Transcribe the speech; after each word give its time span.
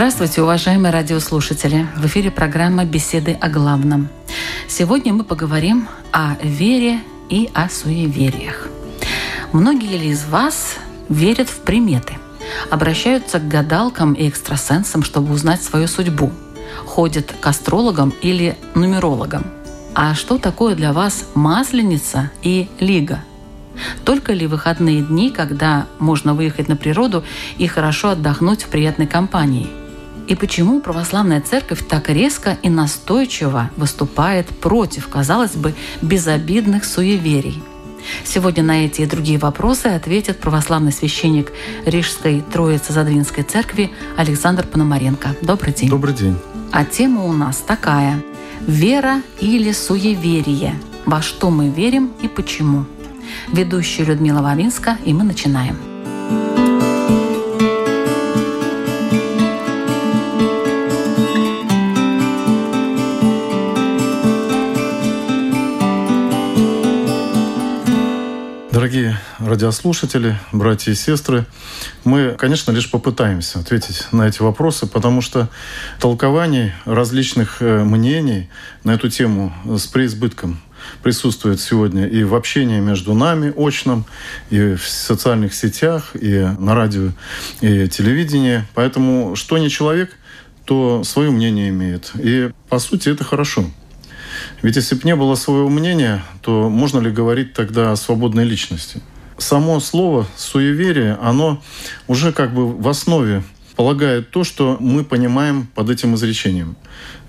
Здравствуйте, 0.00 0.40
уважаемые 0.40 0.92
радиослушатели! 0.92 1.86
В 1.94 2.06
эфире 2.06 2.30
программа 2.30 2.86
«Беседы 2.86 3.36
о 3.38 3.50
главном». 3.50 4.08
Сегодня 4.66 5.12
мы 5.12 5.24
поговорим 5.24 5.88
о 6.10 6.36
вере 6.42 7.00
и 7.28 7.50
о 7.52 7.68
суевериях. 7.68 8.68
Многие 9.52 9.98
ли 9.98 10.08
из 10.08 10.24
вас 10.24 10.76
верят 11.10 11.50
в 11.50 11.58
приметы? 11.58 12.14
Обращаются 12.70 13.40
к 13.40 13.46
гадалкам 13.46 14.14
и 14.14 14.26
экстрасенсам, 14.26 15.02
чтобы 15.02 15.34
узнать 15.34 15.62
свою 15.62 15.86
судьбу? 15.86 16.32
Ходят 16.86 17.34
к 17.38 17.46
астрологам 17.46 18.14
или 18.22 18.56
нумерологам? 18.74 19.44
А 19.94 20.14
что 20.14 20.38
такое 20.38 20.76
для 20.76 20.94
вас 20.94 21.26
масленица 21.34 22.30
и 22.42 22.70
лига– 22.80 23.22
только 24.04 24.32
ли 24.32 24.46
выходные 24.46 25.02
дни, 25.02 25.30
когда 25.30 25.86
можно 25.98 26.34
выехать 26.34 26.68
на 26.68 26.76
природу 26.76 27.24
и 27.58 27.66
хорошо 27.66 28.10
отдохнуть 28.10 28.64
в 28.64 28.68
приятной 28.68 29.06
компании? 29.06 29.68
И 30.30 30.36
почему 30.36 30.80
православная 30.80 31.40
церковь 31.40 31.84
так 31.88 32.08
резко 32.08 32.56
и 32.62 32.70
настойчиво 32.70 33.68
выступает 33.76 34.46
против, 34.46 35.08
казалось 35.08 35.56
бы, 35.56 35.74
безобидных 36.02 36.84
суеверий? 36.84 37.60
Сегодня 38.24 38.62
на 38.62 38.84
эти 38.84 39.00
и 39.00 39.06
другие 39.06 39.38
вопросы 39.38 39.86
ответит 39.86 40.38
православный 40.38 40.92
священник 40.92 41.50
Рижской 41.84 42.44
Троицы-Задвинской 42.52 43.42
церкви 43.42 43.90
Александр 44.16 44.64
Пономаренко. 44.68 45.34
Добрый 45.42 45.74
день. 45.74 45.88
Добрый 45.90 46.14
день. 46.14 46.36
А 46.70 46.84
тема 46.84 47.24
у 47.24 47.32
нас 47.32 47.56
такая. 47.56 48.22
Вера 48.60 49.22
или 49.40 49.72
суеверие? 49.72 50.76
Во 51.06 51.22
что 51.22 51.50
мы 51.50 51.70
верим 51.70 52.12
и 52.22 52.28
почему? 52.28 52.84
Ведущая 53.48 54.04
Людмила 54.04 54.42
Вавинска, 54.42 54.96
и 55.04 55.12
мы 55.12 55.24
начинаем. 55.24 55.89
Дорогие 68.90 69.20
радиослушатели, 69.38 70.36
братья 70.50 70.90
и 70.90 70.96
сестры, 70.96 71.46
мы, 72.02 72.34
конечно, 72.36 72.72
лишь 72.72 72.90
попытаемся 72.90 73.60
ответить 73.60 74.08
на 74.10 74.26
эти 74.26 74.42
вопросы, 74.42 74.88
потому 74.88 75.20
что 75.20 75.48
толкований 76.00 76.72
различных 76.86 77.62
э, 77.62 77.84
мнений 77.84 78.50
на 78.82 78.94
эту 78.94 79.08
тему 79.08 79.54
с 79.64 79.86
преизбытком 79.86 80.60
присутствует 81.04 81.60
сегодня 81.60 82.08
и 82.08 82.24
в 82.24 82.34
общении 82.34 82.80
между 82.80 83.14
нами 83.14 83.54
очном, 83.56 84.06
и 84.50 84.74
в 84.74 84.84
социальных 84.88 85.54
сетях, 85.54 86.10
и 86.20 86.48
на 86.58 86.74
радио, 86.74 87.12
и 87.60 87.86
телевидении. 87.86 88.64
Поэтому 88.74 89.36
что 89.36 89.56
не 89.58 89.70
человек, 89.70 90.10
то 90.64 91.04
свое 91.04 91.30
мнение 91.30 91.68
имеет. 91.68 92.10
И, 92.16 92.50
по 92.68 92.80
сути, 92.80 93.08
это 93.08 93.22
хорошо. 93.22 93.66
Ведь 94.62 94.76
если 94.76 94.94
бы 94.94 95.02
не 95.04 95.16
было 95.16 95.34
своего 95.36 95.68
мнения, 95.68 96.22
то 96.42 96.68
можно 96.68 96.98
ли 96.98 97.10
говорить 97.10 97.54
тогда 97.54 97.92
о 97.92 97.96
свободной 97.96 98.44
личности? 98.44 99.00
Само 99.38 99.80
слово 99.80 100.26
«суеверие», 100.36 101.16
оно 101.22 101.62
уже 102.08 102.32
как 102.32 102.52
бы 102.52 102.70
в 102.70 102.86
основе 102.88 103.42
полагает 103.74 104.30
то, 104.30 104.44
что 104.44 104.76
мы 104.78 105.02
понимаем 105.02 105.66
под 105.74 105.88
этим 105.88 106.14
изречением. 106.14 106.76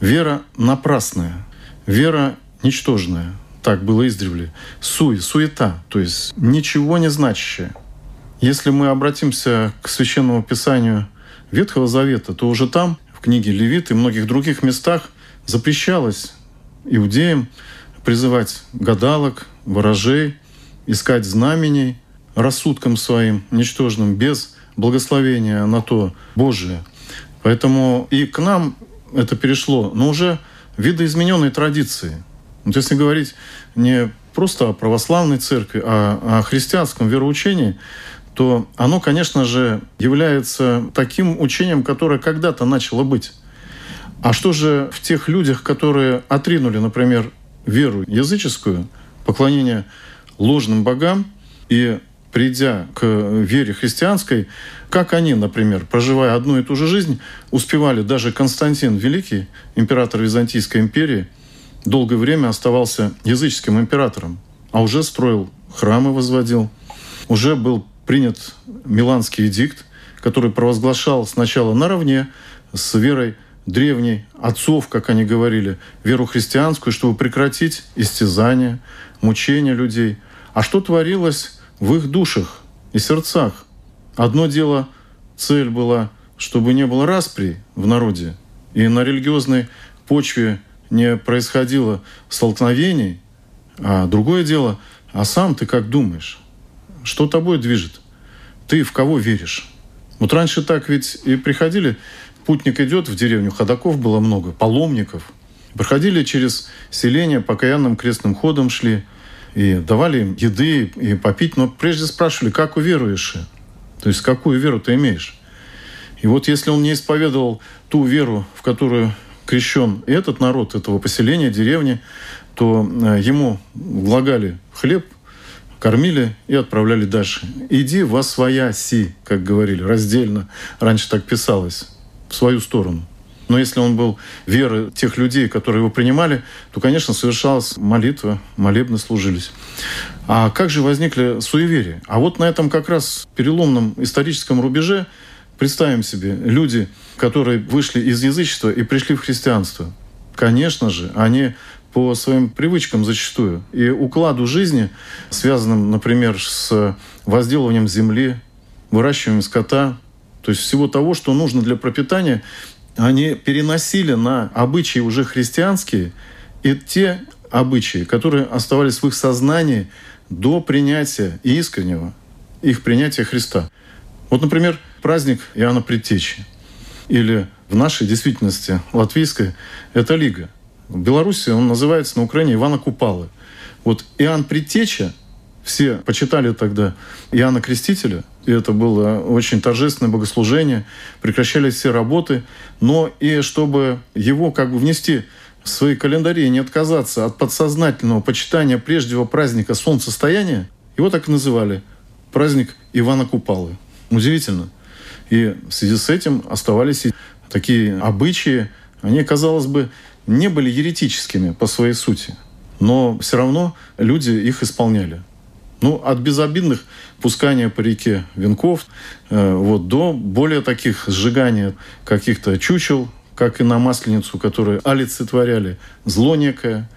Вера 0.01 0.41
напрасная, 0.57 1.45
вера 1.85 2.35
ничтожная. 2.63 3.33
Так 3.63 3.85
было 3.85 4.07
издревле. 4.07 4.51
Суй, 4.81 5.21
суета, 5.21 5.81
то 5.87 5.99
есть 5.99 6.33
ничего 6.35 6.97
не 6.97 7.09
значащее. 7.09 7.71
Если 8.41 8.71
мы 8.71 8.87
обратимся 8.87 9.71
к 9.81 9.87
Священному 9.87 10.43
Писанию 10.43 11.07
Ветхого 11.51 11.87
Завета, 11.87 12.33
то 12.33 12.49
уже 12.49 12.67
там, 12.67 12.97
в 13.13 13.21
книге 13.21 13.51
Левит 13.51 13.91
и 13.91 13.93
многих 13.93 14.25
других 14.25 14.63
местах 14.63 15.09
запрещалось 15.45 16.33
иудеям 16.85 17.47
призывать 18.03 18.63
гадалок, 18.73 19.47
ворожей, 19.65 20.35
искать 20.87 21.25
знамений 21.25 21.97
рассудком 22.35 22.97
своим 22.97 23.43
ничтожным, 23.51 24.15
без 24.15 24.55
благословения 24.77 25.65
на 25.65 25.81
то 25.81 26.13
Божие. 26.35 26.83
Поэтому 27.43 28.07
и 28.09 28.25
к 28.25 28.39
нам 28.39 28.75
это 29.13 29.35
перешло, 29.35 29.91
но 29.93 30.09
уже 30.09 30.39
видоизмененной 30.77 31.51
традиции. 31.51 32.23
Вот 32.63 32.75
если 32.75 32.95
говорить 32.95 33.35
не 33.75 34.11
просто 34.33 34.69
о 34.69 34.73
православной 34.73 35.37
церкви, 35.37 35.81
а 35.83 36.39
о 36.39 36.43
христианском 36.43 37.09
вероучении, 37.09 37.77
то 38.33 38.67
оно, 38.77 38.99
конечно 38.99 39.43
же, 39.43 39.81
является 39.99 40.85
таким 40.93 41.39
учением, 41.41 41.83
которое 41.83 42.17
когда-то 42.17 42.65
начало 42.65 43.03
быть. 43.03 43.33
А 44.21 44.33
что 44.33 44.53
же 44.53 44.89
в 44.93 45.01
тех 45.01 45.27
людях, 45.27 45.63
которые 45.63 46.23
отринули, 46.29 46.77
например, 46.77 47.31
веру 47.65 48.03
языческую, 48.07 48.87
поклонение 49.25 49.85
ложным 50.37 50.83
богам 50.83 51.25
и 51.69 51.99
придя 52.31 52.87
к 52.93 53.05
вере 53.05 53.73
христианской, 53.73 54.47
как 54.89 55.13
они, 55.13 55.33
например, 55.33 55.85
проживая 55.89 56.35
одну 56.35 56.59
и 56.59 56.63
ту 56.63 56.75
же 56.75 56.87
жизнь, 56.87 57.19
успевали 57.49 58.01
даже 58.01 58.31
Константин 58.31 58.97
Великий, 58.97 59.47
император 59.75 60.21
Византийской 60.21 60.81
империи, 60.81 61.27
долгое 61.83 62.17
время 62.17 62.49
оставался 62.49 63.13
языческим 63.23 63.79
императором, 63.79 64.39
а 64.71 64.81
уже 64.81 65.03
строил 65.03 65.49
храмы, 65.75 66.13
возводил, 66.13 66.69
уже 67.27 67.55
был 67.55 67.85
принят 68.05 68.53
Миланский 68.85 69.47
эдикт, 69.47 69.85
который 70.21 70.51
провозглашал 70.51 71.25
сначала 71.25 71.73
наравне 71.73 72.29
с 72.73 72.93
верой 72.93 73.35
древней 73.65 74.25
отцов, 74.41 74.87
как 74.87 75.09
они 75.09 75.23
говорили, 75.23 75.77
веру 76.03 76.25
христианскую, 76.25 76.93
чтобы 76.93 77.17
прекратить 77.17 77.83
истязание, 77.95 78.79
мучения 79.21 79.73
людей. 79.73 80.17
А 80.53 80.63
что 80.63 80.81
творилось 80.81 81.59
в 81.79 81.95
их 81.95 82.09
душах 82.09 82.61
и 82.93 82.99
сердцах? 82.99 83.65
Одно 84.15 84.47
дело, 84.47 84.89
цель 85.37 85.69
была, 85.69 86.09
чтобы 86.37 86.73
не 86.73 86.85
было 86.85 87.05
распри 87.05 87.61
в 87.75 87.87
народе, 87.87 88.35
и 88.73 88.87
на 88.87 89.03
религиозной 89.03 89.67
почве 90.07 90.61
не 90.89 91.15
происходило 91.15 92.01
столкновений, 92.29 93.21
а 93.77 94.07
другое 94.07 94.43
дело, 94.43 94.79
а 95.13 95.23
сам 95.23 95.55
ты 95.55 95.65
как 95.65 95.89
думаешь? 95.89 96.39
Что 97.03 97.27
тобой 97.27 97.57
движет? 97.57 98.01
Ты 98.67 98.83
в 98.83 98.91
кого 98.91 99.17
веришь? 99.17 99.71
Вот 100.19 100.33
раньше 100.33 100.61
так 100.61 100.87
ведь 100.87 101.17
и 101.25 101.35
приходили 101.35 101.97
Путник 102.45 102.79
идет 102.79 103.07
в 103.07 103.15
деревню, 103.15 103.51
ходаков 103.51 103.99
было 103.99 104.19
много, 104.19 104.51
паломников. 104.51 105.31
Проходили 105.75 106.23
через 106.23 106.69
селение, 106.89 107.39
покаянным 107.39 107.95
крестным 107.95 108.35
ходом 108.35 108.69
шли, 108.69 109.03
и 109.53 109.75
давали 109.75 110.21
им 110.21 110.35
еды 110.37 110.85
и 110.95 111.15
попить, 111.15 111.57
но 111.57 111.67
прежде 111.67 112.05
спрашивали, 112.05 112.51
как 112.51 112.77
уверуешь? 112.77 113.35
То 114.01 114.09
есть 114.09 114.21
какую 114.21 114.59
веру 114.59 114.79
ты 114.79 114.95
имеешь? 114.95 115.37
И 116.21 116.27
вот 116.27 116.47
если 116.47 116.69
он 116.69 116.81
не 116.81 116.93
исповедовал 116.93 117.61
ту 117.89 118.03
веру, 118.03 118.45
в 118.55 118.61
которую 118.61 119.13
крещен 119.45 120.03
этот 120.07 120.39
народ 120.39 120.75
этого 120.75 120.99
поселения, 120.99 121.49
деревни, 121.49 121.99
то 122.55 122.89
э, 122.89 123.19
ему 123.21 123.59
влагали 123.73 124.57
хлеб, 124.73 125.05
кормили 125.79 126.35
и 126.47 126.55
отправляли 126.55 127.05
дальше. 127.05 127.41
«Иди 127.69 128.03
во 128.03 128.23
своя 128.23 128.71
си», 128.71 129.15
как 129.23 129.43
говорили, 129.43 129.81
раздельно. 129.81 130.47
Раньше 130.79 131.09
так 131.09 131.23
писалось 131.23 131.90
в 132.31 132.35
свою 132.35 132.59
сторону. 132.59 133.03
Но 133.49 133.59
если 133.59 133.81
он 133.81 133.97
был 133.97 134.17
веры 134.45 134.91
тех 134.95 135.17
людей, 135.17 135.49
которые 135.49 135.81
его 135.81 135.89
принимали, 135.89 136.41
то, 136.71 136.79
конечно, 136.79 137.13
совершалась 137.13 137.75
молитва, 137.75 138.39
молебны 138.55 138.97
служились. 138.97 139.51
А 140.25 140.49
как 140.49 140.69
же 140.69 140.81
возникли 140.81 141.41
суеверия? 141.41 142.01
А 142.07 142.19
вот 142.19 142.39
на 142.39 142.45
этом 142.45 142.69
как 142.69 142.87
раз 142.87 143.27
переломном 143.35 143.93
историческом 143.97 144.61
рубеже 144.61 145.05
представим 145.59 146.01
себе 146.01 146.33
люди, 146.33 146.87
которые 147.17 147.59
вышли 147.59 147.99
из 147.99 148.23
язычества 148.23 148.69
и 148.69 148.83
пришли 148.83 149.15
в 149.15 149.19
христианство. 149.19 149.91
Конечно 150.33 150.89
же, 150.89 151.11
они 151.13 151.53
по 151.91 152.15
своим 152.15 152.49
привычкам 152.49 153.03
зачастую 153.03 153.63
и 153.73 153.89
укладу 153.89 154.47
жизни, 154.47 154.89
связанным, 155.29 155.91
например, 155.91 156.41
с 156.41 156.95
возделыванием 157.25 157.89
земли, 157.89 158.37
выращиванием 158.91 159.41
скота, 159.41 159.97
то 160.41 160.51
есть 160.51 160.61
всего 160.61 160.87
того, 160.87 161.13
что 161.13 161.33
нужно 161.33 161.61
для 161.61 161.75
пропитания, 161.75 162.41
они 162.97 163.35
переносили 163.35 164.13
на 164.13 164.51
обычаи 164.53 164.99
уже 164.99 165.23
христианские 165.23 166.11
и 166.63 166.75
те 166.75 167.21
обычаи, 167.49 168.03
которые 168.03 168.45
оставались 168.45 169.01
в 169.01 169.07
их 169.07 169.13
сознании 169.13 169.87
до 170.29 170.61
принятия 170.61 171.39
искреннего 171.43 172.13
их 172.61 172.83
принятия 172.83 173.23
Христа. 173.23 173.69
Вот, 174.29 174.41
например, 174.41 174.79
праздник 175.01 175.41
Иоанна 175.55 175.81
Предтечи. 175.81 176.45
Или 177.07 177.47
в 177.69 177.75
нашей 177.75 178.07
действительности 178.07 178.79
латвийской 178.93 179.53
это 179.93 180.15
Лига. 180.15 180.49
В 180.87 180.99
Беларуси 180.99 181.49
он 181.49 181.67
называется 181.67 182.17
на 182.17 182.23
Украине 182.23 182.53
Ивана 182.53 182.77
Купалы. 182.77 183.29
Вот 183.83 184.05
Иоанн 184.17 184.43
Предтеча, 184.43 185.13
все 185.63 185.95
почитали 185.95 186.53
тогда 186.53 186.95
Иоанна 187.31 187.61
Крестителя, 187.61 188.23
и 188.45 188.51
это 188.51 188.71
было 188.71 189.19
очень 189.19 189.61
торжественное 189.61 190.11
богослужение, 190.11 190.85
прекращались 191.21 191.75
все 191.75 191.91
работы, 191.91 192.43
но 192.79 193.11
и 193.19 193.41
чтобы 193.41 193.99
его 194.15 194.51
как 194.51 194.71
бы 194.71 194.79
внести 194.79 195.23
в 195.63 195.69
свои 195.69 195.95
календари 195.95 196.45
и 196.45 196.49
не 196.49 196.59
отказаться 196.59 197.25
от 197.25 197.37
подсознательного 197.37 198.21
почитания 198.21 198.77
прежнего 198.77 199.25
праздника 199.25 199.75
солнцестояния, 199.75 200.69
его 200.97 201.09
так 201.09 201.27
и 201.27 201.31
называли– 201.31 201.81
праздник 202.31 202.75
Ивана 202.93 203.25
Купалы. 203.25 203.77
Удивительно. 204.09 204.69
И 205.29 205.55
в 205.67 205.71
связи 205.71 205.95
с 205.95 206.09
этим 206.09 206.43
оставались 206.49 207.05
и 207.05 207.13
такие 207.49 207.97
обычаи, 207.99 208.69
они, 209.01 209.23
казалось 209.23 209.67
бы, 209.67 209.89
не 210.27 210.47
были 210.49 210.69
еретическими 210.69 211.51
по 211.51 211.67
своей 211.67 211.93
сути, 211.93 212.35
но 212.79 213.17
все 213.19 213.37
равно 213.37 213.75
люди 213.97 214.31
их 214.31 214.63
исполняли. 214.63 215.21
Ну, 215.81 215.95
от 215.95 216.19
безобидных 216.19 216.83
пускания 217.21 217.69
по 217.69 217.81
реке 217.81 218.23
венков 218.35 218.85
э, 219.29 219.53
вот, 219.55 219.87
до 219.87 220.13
более 220.13 220.61
таких 220.61 221.05
сжигания 221.07 221.73
каких-то 222.05 222.57
чучел, 222.59 223.09
как 223.35 223.61
и 223.61 223.63
на 223.63 223.79
Масленицу, 223.79 224.37
которые 224.37 224.79
олицетворяли 224.83 225.77
зло 226.05 226.35
некое. 226.35 226.87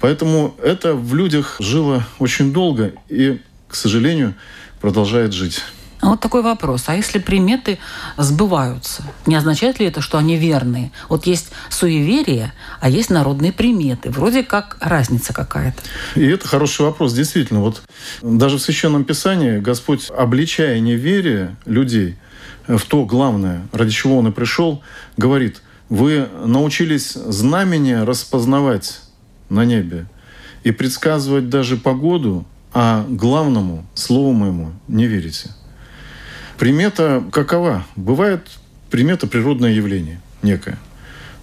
Поэтому 0.00 0.54
это 0.62 0.94
в 0.94 1.14
людях 1.14 1.56
жило 1.58 2.06
очень 2.20 2.52
долго 2.52 2.92
и, 3.08 3.40
к 3.66 3.74
сожалению, 3.74 4.34
продолжает 4.80 5.32
жить. 5.32 5.62
А 6.00 6.08
вот 6.08 6.20
такой 6.20 6.42
вопрос. 6.42 6.84
А 6.86 6.94
если 6.94 7.18
приметы 7.18 7.78
сбываются, 8.16 9.02
не 9.26 9.34
означает 9.34 9.80
ли 9.80 9.86
это, 9.86 10.00
что 10.00 10.18
они 10.18 10.36
верные? 10.36 10.92
Вот 11.08 11.26
есть 11.26 11.50
суеверия, 11.68 12.54
а 12.80 12.88
есть 12.88 13.10
народные 13.10 13.52
приметы. 13.52 14.10
Вроде 14.10 14.42
как 14.42 14.78
разница 14.80 15.32
какая-то. 15.32 15.82
И 16.14 16.26
это 16.26 16.48
хороший 16.48 16.82
вопрос. 16.86 17.12
Действительно, 17.12 17.60
вот 17.60 17.82
даже 18.22 18.56
в 18.56 18.62
Священном 18.62 19.04
Писании 19.04 19.58
Господь, 19.58 20.10
обличая 20.10 20.80
неверие 20.80 21.56
людей 21.66 22.16
в 22.66 22.80
то 22.86 23.04
главное, 23.04 23.66
ради 23.72 23.90
чего 23.90 24.18
Он 24.18 24.28
и 24.28 24.30
пришел, 24.30 24.82
говорит, 25.16 25.62
вы 25.88 26.28
научились 26.44 27.12
знамения 27.12 28.04
распознавать 28.04 29.00
на 29.48 29.64
небе 29.64 30.06
и 30.62 30.70
предсказывать 30.70 31.48
даже 31.48 31.76
погоду, 31.76 32.46
а 32.72 33.04
главному 33.08 33.84
слову 33.94 34.32
моему 34.32 34.72
не 34.86 35.06
верите. 35.06 35.50
Примета 36.60 37.24
какова? 37.32 37.86
Бывает 37.96 38.46
примета 38.90 39.26
природное 39.26 39.72
явление 39.72 40.20
некое. 40.42 40.78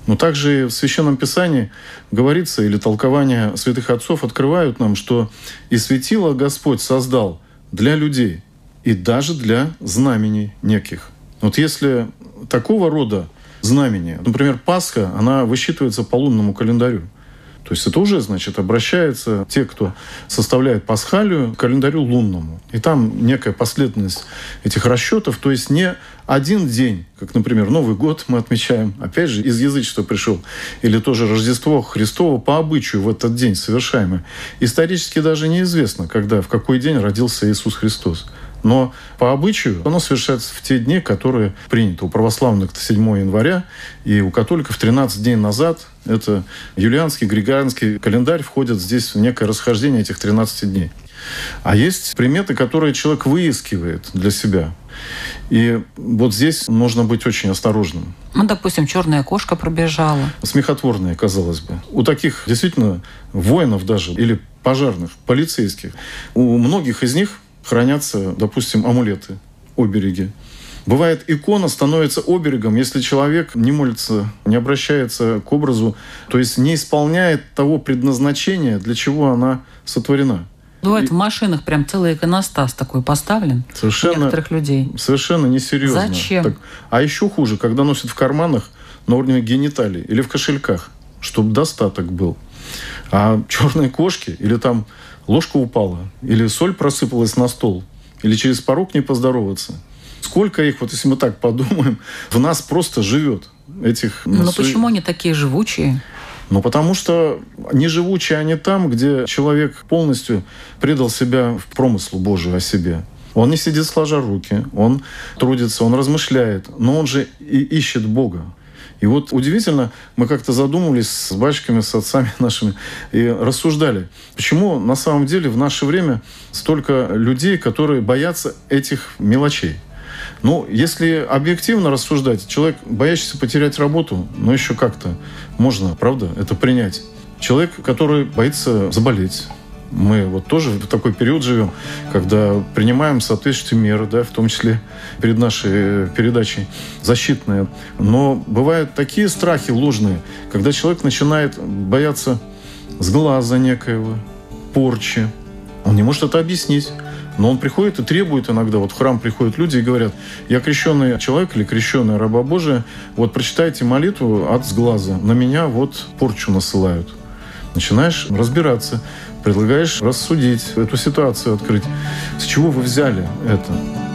Но 0.05 0.15
также 0.15 0.67
в 0.67 0.69
Священном 0.69 1.17
Писании 1.17 1.71
говорится, 2.11 2.61
или 2.61 2.77
толкования 2.77 3.55
святых 3.55 3.89
отцов 3.89 4.23
открывают 4.23 4.79
нам, 4.79 4.95
что 4.95 5.31
«и 5.71 5.77
светило 5.77 6.35
Господь 6.35 6.81
создал 6.81 7.41
для 7.71 7.95
людей 7.95 8.43
и 8.83 8.93
даже 8.93 9.33
для 9.33 9.71
знамений 9.79 10.53
неких». 10.61 11.09
Вот 11.41 11.57
если 11.57 12.05
такого 12.47 12.91
рода 12.91 13.27
знамения, 13.61 14.19
например, 14.23 14.59
Пасха, 14.63 15.11
она 15.17 15.45
высчитывается 15.45 16.03
по 16.03 16.17
лунному 16.17 16.53
календарю– 16.53 17.01
то 17.67 17.73
есть 17.73 17.85
это 17.85 17.99
уже, 17.99 18.21
значит, 18.21 18.59
обращаются 18.59 19.45
те, 19.49 19.65
кто 19.65 19.93
составляет 20.29 20.85
пасхалию, 20.85 21.53
к 21.53 21.59
календарю 21.59 22.01
лунному. 22.01 22.61
И 22.71 22.79
там 22.79 23.25
некая 23.25 23.51
последовательность 23.51 24.23
этих 24.63 24.85
расчетов, 24.85 25.35
то 25.35 25.51
есть 25.51 25.69
не 25.69 25.97
один 26.25 26.69
день, 26.69 27.05
как, 27.19 27.33
например, 27.35 27.69
Новый 27.69 27.97
год 27.97 28.23
мы 28.29 28.37
отмечаем, 28.37 28.93
опять 29.01 29.29
же, 29.29 29.41
из 29.41 29.59
язычества 29.59 30.03
пришел, 30.03 30.41
или 30.81 30.97
тоже 30.99 31.27
Рождество 31.27 31.81
Христово 31.81 32.39
по 32.39 32.55
обычаю 32.55 33.03
в 33.03 33.09
этот 33.09 33.35
день 33.35 33.55
совершаемое. 33.55 34.23
Исторически 34.61 35.19
даже 35.19 35.49
неизвестно, 35.49 36.07
когда, 36.07 36.41
в 36.41 36.47
какой 36.47 36.79
день 36.79 36.99
родился 36.99 37.51
Иисус 37.51 37.75
Христос. 37.75 38.27
Но 38.63 38.93
по 39.17 39.31
обычаю 39.31 39.81
оно 39.85 39.99
совершается 39.99 40.53
в 40.53 40.61
те 40.61 40.79
дни, 40.79 40.99
которые 40.99 41.53
приняты. 41.69 42.05
У 42.05 42.09
православных 42.09 42.71
это 42.71 42.79
7 42.79 43.19
января, 43.19 43.63
и 44.05 44.21
у 44.21 44.31
католиков 44.31 44.77
13 44.77 45.21
дней 45.23 45.35
назад. 45.35 45.87
Это 46.05 46.43
юлианский, 46.75 47.27
григорианский 47.27 47.99
календарь 47.99 48.41
входит 48.41 48.79
здесь 48.79 49.13
в 49.13 49.19
некое 49.19 49.45
расхождение 49.45 50.01
этих 50.01 50.19
13 50.19 50.71
дней. 50.71 50.91
А 51.63 51.75
есть 51.75 52.15
приметы, 52.15 52.55
которые 52.55 52.93
человек 52.93 53.25
выискивает 53.25 54.09
для 54.13 54.31
себя. 54.31 54.73
И 55.49 55.81
вот 55.95 56.33
здесь 56.33 56.67
нужно 56.67 57.03
быть 57.03 57.25
очень 57.25 57.49
осторожным. 57.49 58.13
Ну, 58.33 58.45
допустим, 58.45 58.87
черная 58.87 59.23
кошка 59.23 59.55
пробежала. 59.55 60.29
Смехотворная, 60.43 61.15
казалось 61.15 61.59
бы. 61.59 61.79
У 61.89 62.03
таких 62.03 62.43
действительно 62.47 63.01
воинов 63.33 63.85
даже, 63.85 64.13
или 64.13 64.39
пожарных, 64.63 65.11
полицейских, 65.25 65.93
у 66.33 66.57
многих 66.57 67.03
из 67.03 67.15
них 67.15 67.39
хранятся, 67.67 68.31
допустим, 68.31 68.85
амулеты, 68.85 69.37
обереги. 69.75 70.29
Бывает, 70.85 71.25
икона 71.27 71.67
становится 71.67 72.21
оберегом, 72.21 72.77
если 72.77 73.01
человек 73.01 73.55
не 73.55 73.73
молится, 73.73 74.29
не 74.45 74.55
обращается 74.55 75.41
к 75.45 75.51
образу, 75.51 75.97
то 76.29 76.39
есть 76.39 76.57
не 76.57 76.75
исполняет 76.75 77.43
того 77.55 77.77
предназначения, 77.77 78.79
для 78.79 78.95
чего 78.95 79.31
она 79.31 79.63
сотворена. 79.83 80.45
Бывает, 80.81 81.05
и... 81.05 81.07
в 81.09 81.11
машинах 81.11 81.63
прям 81.63 81.85
целый 81.85 82.13
иконостас 82.13 82.73
такой 82.73 83.01
поставлен 83.01 83.65
совершенно, 83.73 84.13
у 84.13 84.17
некоторых 84.19 84.51
людей. 84.51 84.89
Совершенно 84.97 85.47
несерьезно. 85.47 86.07
Зачем? 86.07 86.45
Так, 86.45 86.53
а 86.89 87.01
еще 87.01 87.29
хуже, 87.29 87.57
когда 87.57 87.83
носят 87.83 88.09
в 88.09 88.15
карманах 88.15 88.69
на 89.07 89.15
уровне 89.17 89.41
гениталий 89.41 90.03
или 90.03 90.21
в 90.21 90.29
кошельках, 90.29 90.89
чтобы 91.19 91.51
достаток 91.51 92.13
был. 92.13 92.37
А 93.11 93.41
черные 93.47 93.89
кошки 93.89 94.35
или 94.39 94.57
там 94.57 94.85
ложка 95.27 95.57
упала, 95.57 95.99
или 96.21 96.47
соль 96.47 96.73
просыпалась 96.73 97.37
на 97.37 97.47
стол, 97.47 97.83
или 98.23 98.35
через 98.35 98.61
порог 98.61 98.93
не 98.93 99.01
поздороваться. 99.01 99.73
Сколько 100.21 100.63
их, 100.63 100.81
вот 100.81 100.91
если 100.91 101.07
мы 101.07 101.15
так 101.15 101.39
подумаем, 101.39 101.99
в 102.29 102.39
нас 102.39 102.61
просто 102.61 103.01
живет 103.01 103.49
этих... 103.83 104.21
Но 104.25 104.43
ну, 104.43 104.53
почему 104.53 104.87
они 104.87 105.01
такие 105.01 105.33
живучие? 105.33 106.01
Ну, 106.49 106.61
потому 106.61 106.93
что 106.93 107.41
не 107.73 107.87
живучие 107.87 108.39
они 108.39 108.55
там, 108.55 108.89
где 108.89 109.25
человек 109.27 109.83
полностью 109.89 110.43
предал 110.79 111.09
себя 111.09 111.57
в 111.57 111.65
промыслу 111.75 112.19
Божию 112.19 112.55
о 112.55 112.59
себе. 112.59 113.03
Он 113.33 113.49
не 113.49 113.57
сидит 113.57 113.85
сложа 113.85 114.19
руки, 114.19 114.65
он 114.73 115.03
трудится, 115.37 115.83
он 115.83 115.93
размышляет, 115.93 116.67
но 116.79 116.97
он 116.97 117.05
же 117.05 117.27
и 117.39 117.59
ищет 117.59 118.05
Бога. 118.05 118.45
И 118.99 119.05
вот 119.05 119.31
удивительно, 119.31 119.91
мы 120.15 120.27
как-то 120.27 120.53
задумывались 120.53 121.09
с 121.09 121.31
батюшками, 121.33 121.81
с 121.81 121.93
отцами 121.93 122.31
нашими 122.39 122.73
и 123.11 123.27
рассуждали, 123.27 124.07
почему 124.35 124.79
на 124.79 124.95
самом 124.95 125.25
деле 125.25 125.49
в 125.49 125.57
наше 125.57 125.85
время 125.85 126.21
столько 126.51 127.09
людей, 127.11 127.57
которые 127.57 128.01
боятся 128.01 128.55
этих 128.69 129.11
мелочей. 129.19 129.77
Ну, 130.41 130.67
если 130.69 131.25
объективно 131.29 131.89
рассуждать, 131.89 132.47
человек, 132.47 132.77
боящийся 132.85 133.37
потерять 133.37 133.79
работу, 133.79 134.27
ну, 134.35 134.51
еще 134.51 134.73
как-то 134.73 135.17
можно, 135.57 135.95
правда, 135.95 136.29
это 136.37 136.55
принять. 136.55 137.01
Человек, 137.39 137.71
который 137.83 138.25
боится 138.25 138.91
заболеть, 138.91 139.47
мы 139.91 140.25
вот 140.25 140.45
тоже 140.47 140.71
в 140.71 140.87
такой 140.87 141.13
период 141.13 141.43
живем, 141.43 141.71
когда 142.11 142.63
принимаем 142.75 143.21
соответствующие 143.21 143.79
меры, 143.79 144.05
да, 144.05 144.23
в 144.23 144.29
том 144.29 144.47
числе 144.47 144.79
перед 145.21 145.37
нашей 145.37 146.07
передачей 146.09 146.67
защитные. 147.01 147.67
Но 147.99 148.35
бывают 148.47 148.93
такие 148.93 149.29
страхи 149.29 149.71
ложные, 149.71 150.19
когда 150.51 150.71
человек 150.71 151.03
начинает 151.03 151.57
бояться 151.57 152.39
сглаза 152.99 153.57
некоего, 153.57 154.15
порчи. 154.73 155.27
Он 155.85 155.95
не 155.95 156.03
может 156.03 156.23
это 156.23 156.39
объяснить. 156.39 156.91
Но 157.37 157.51
он 157.51 157.59
приходит 157.59 157.99
и 157.99 158.03
требует 158.03 158.49
иногда, 158.49 158.79
вот 158.79 158.91
в 158.91 158.97
храм 158.97 159.19
приходят 159.19 159.59
люди 159.59 159.77
и 159.77 159.81
говорят, 159.81 160.11
я 160.49 160.59
крещенный 160.59 161.19
человек 161.19 161.55
или 161.55 161.63
крещенная 161.63 162.17
раба 162.17 162.41
Божия, 162.41 162.83
вот 163.15 163.31
прочитайте 163.31 163.85
молитву 163.85 164.51
от 164.51 164.65
сглаза, 164.65 165.17
на 165.17 165.33
меня 165.33 165.67
вот 165.67 166.07
порчу 166.17 166.51
насылают. 166.51 167.13
Начинаешь 167.75 168.27
разбираться 168.31 169.03
предлагаешь 169.47 170.01
рассудить 170.01 170.73
эту 170.75 170.97
ситуацию, 170.97 171.55
открыть. 171.55 171.83
С 172.37 172.43
чего 172.43 172.69
вы 172.69 172.81
взяли 172.81 173.25
это? 173.47 174.06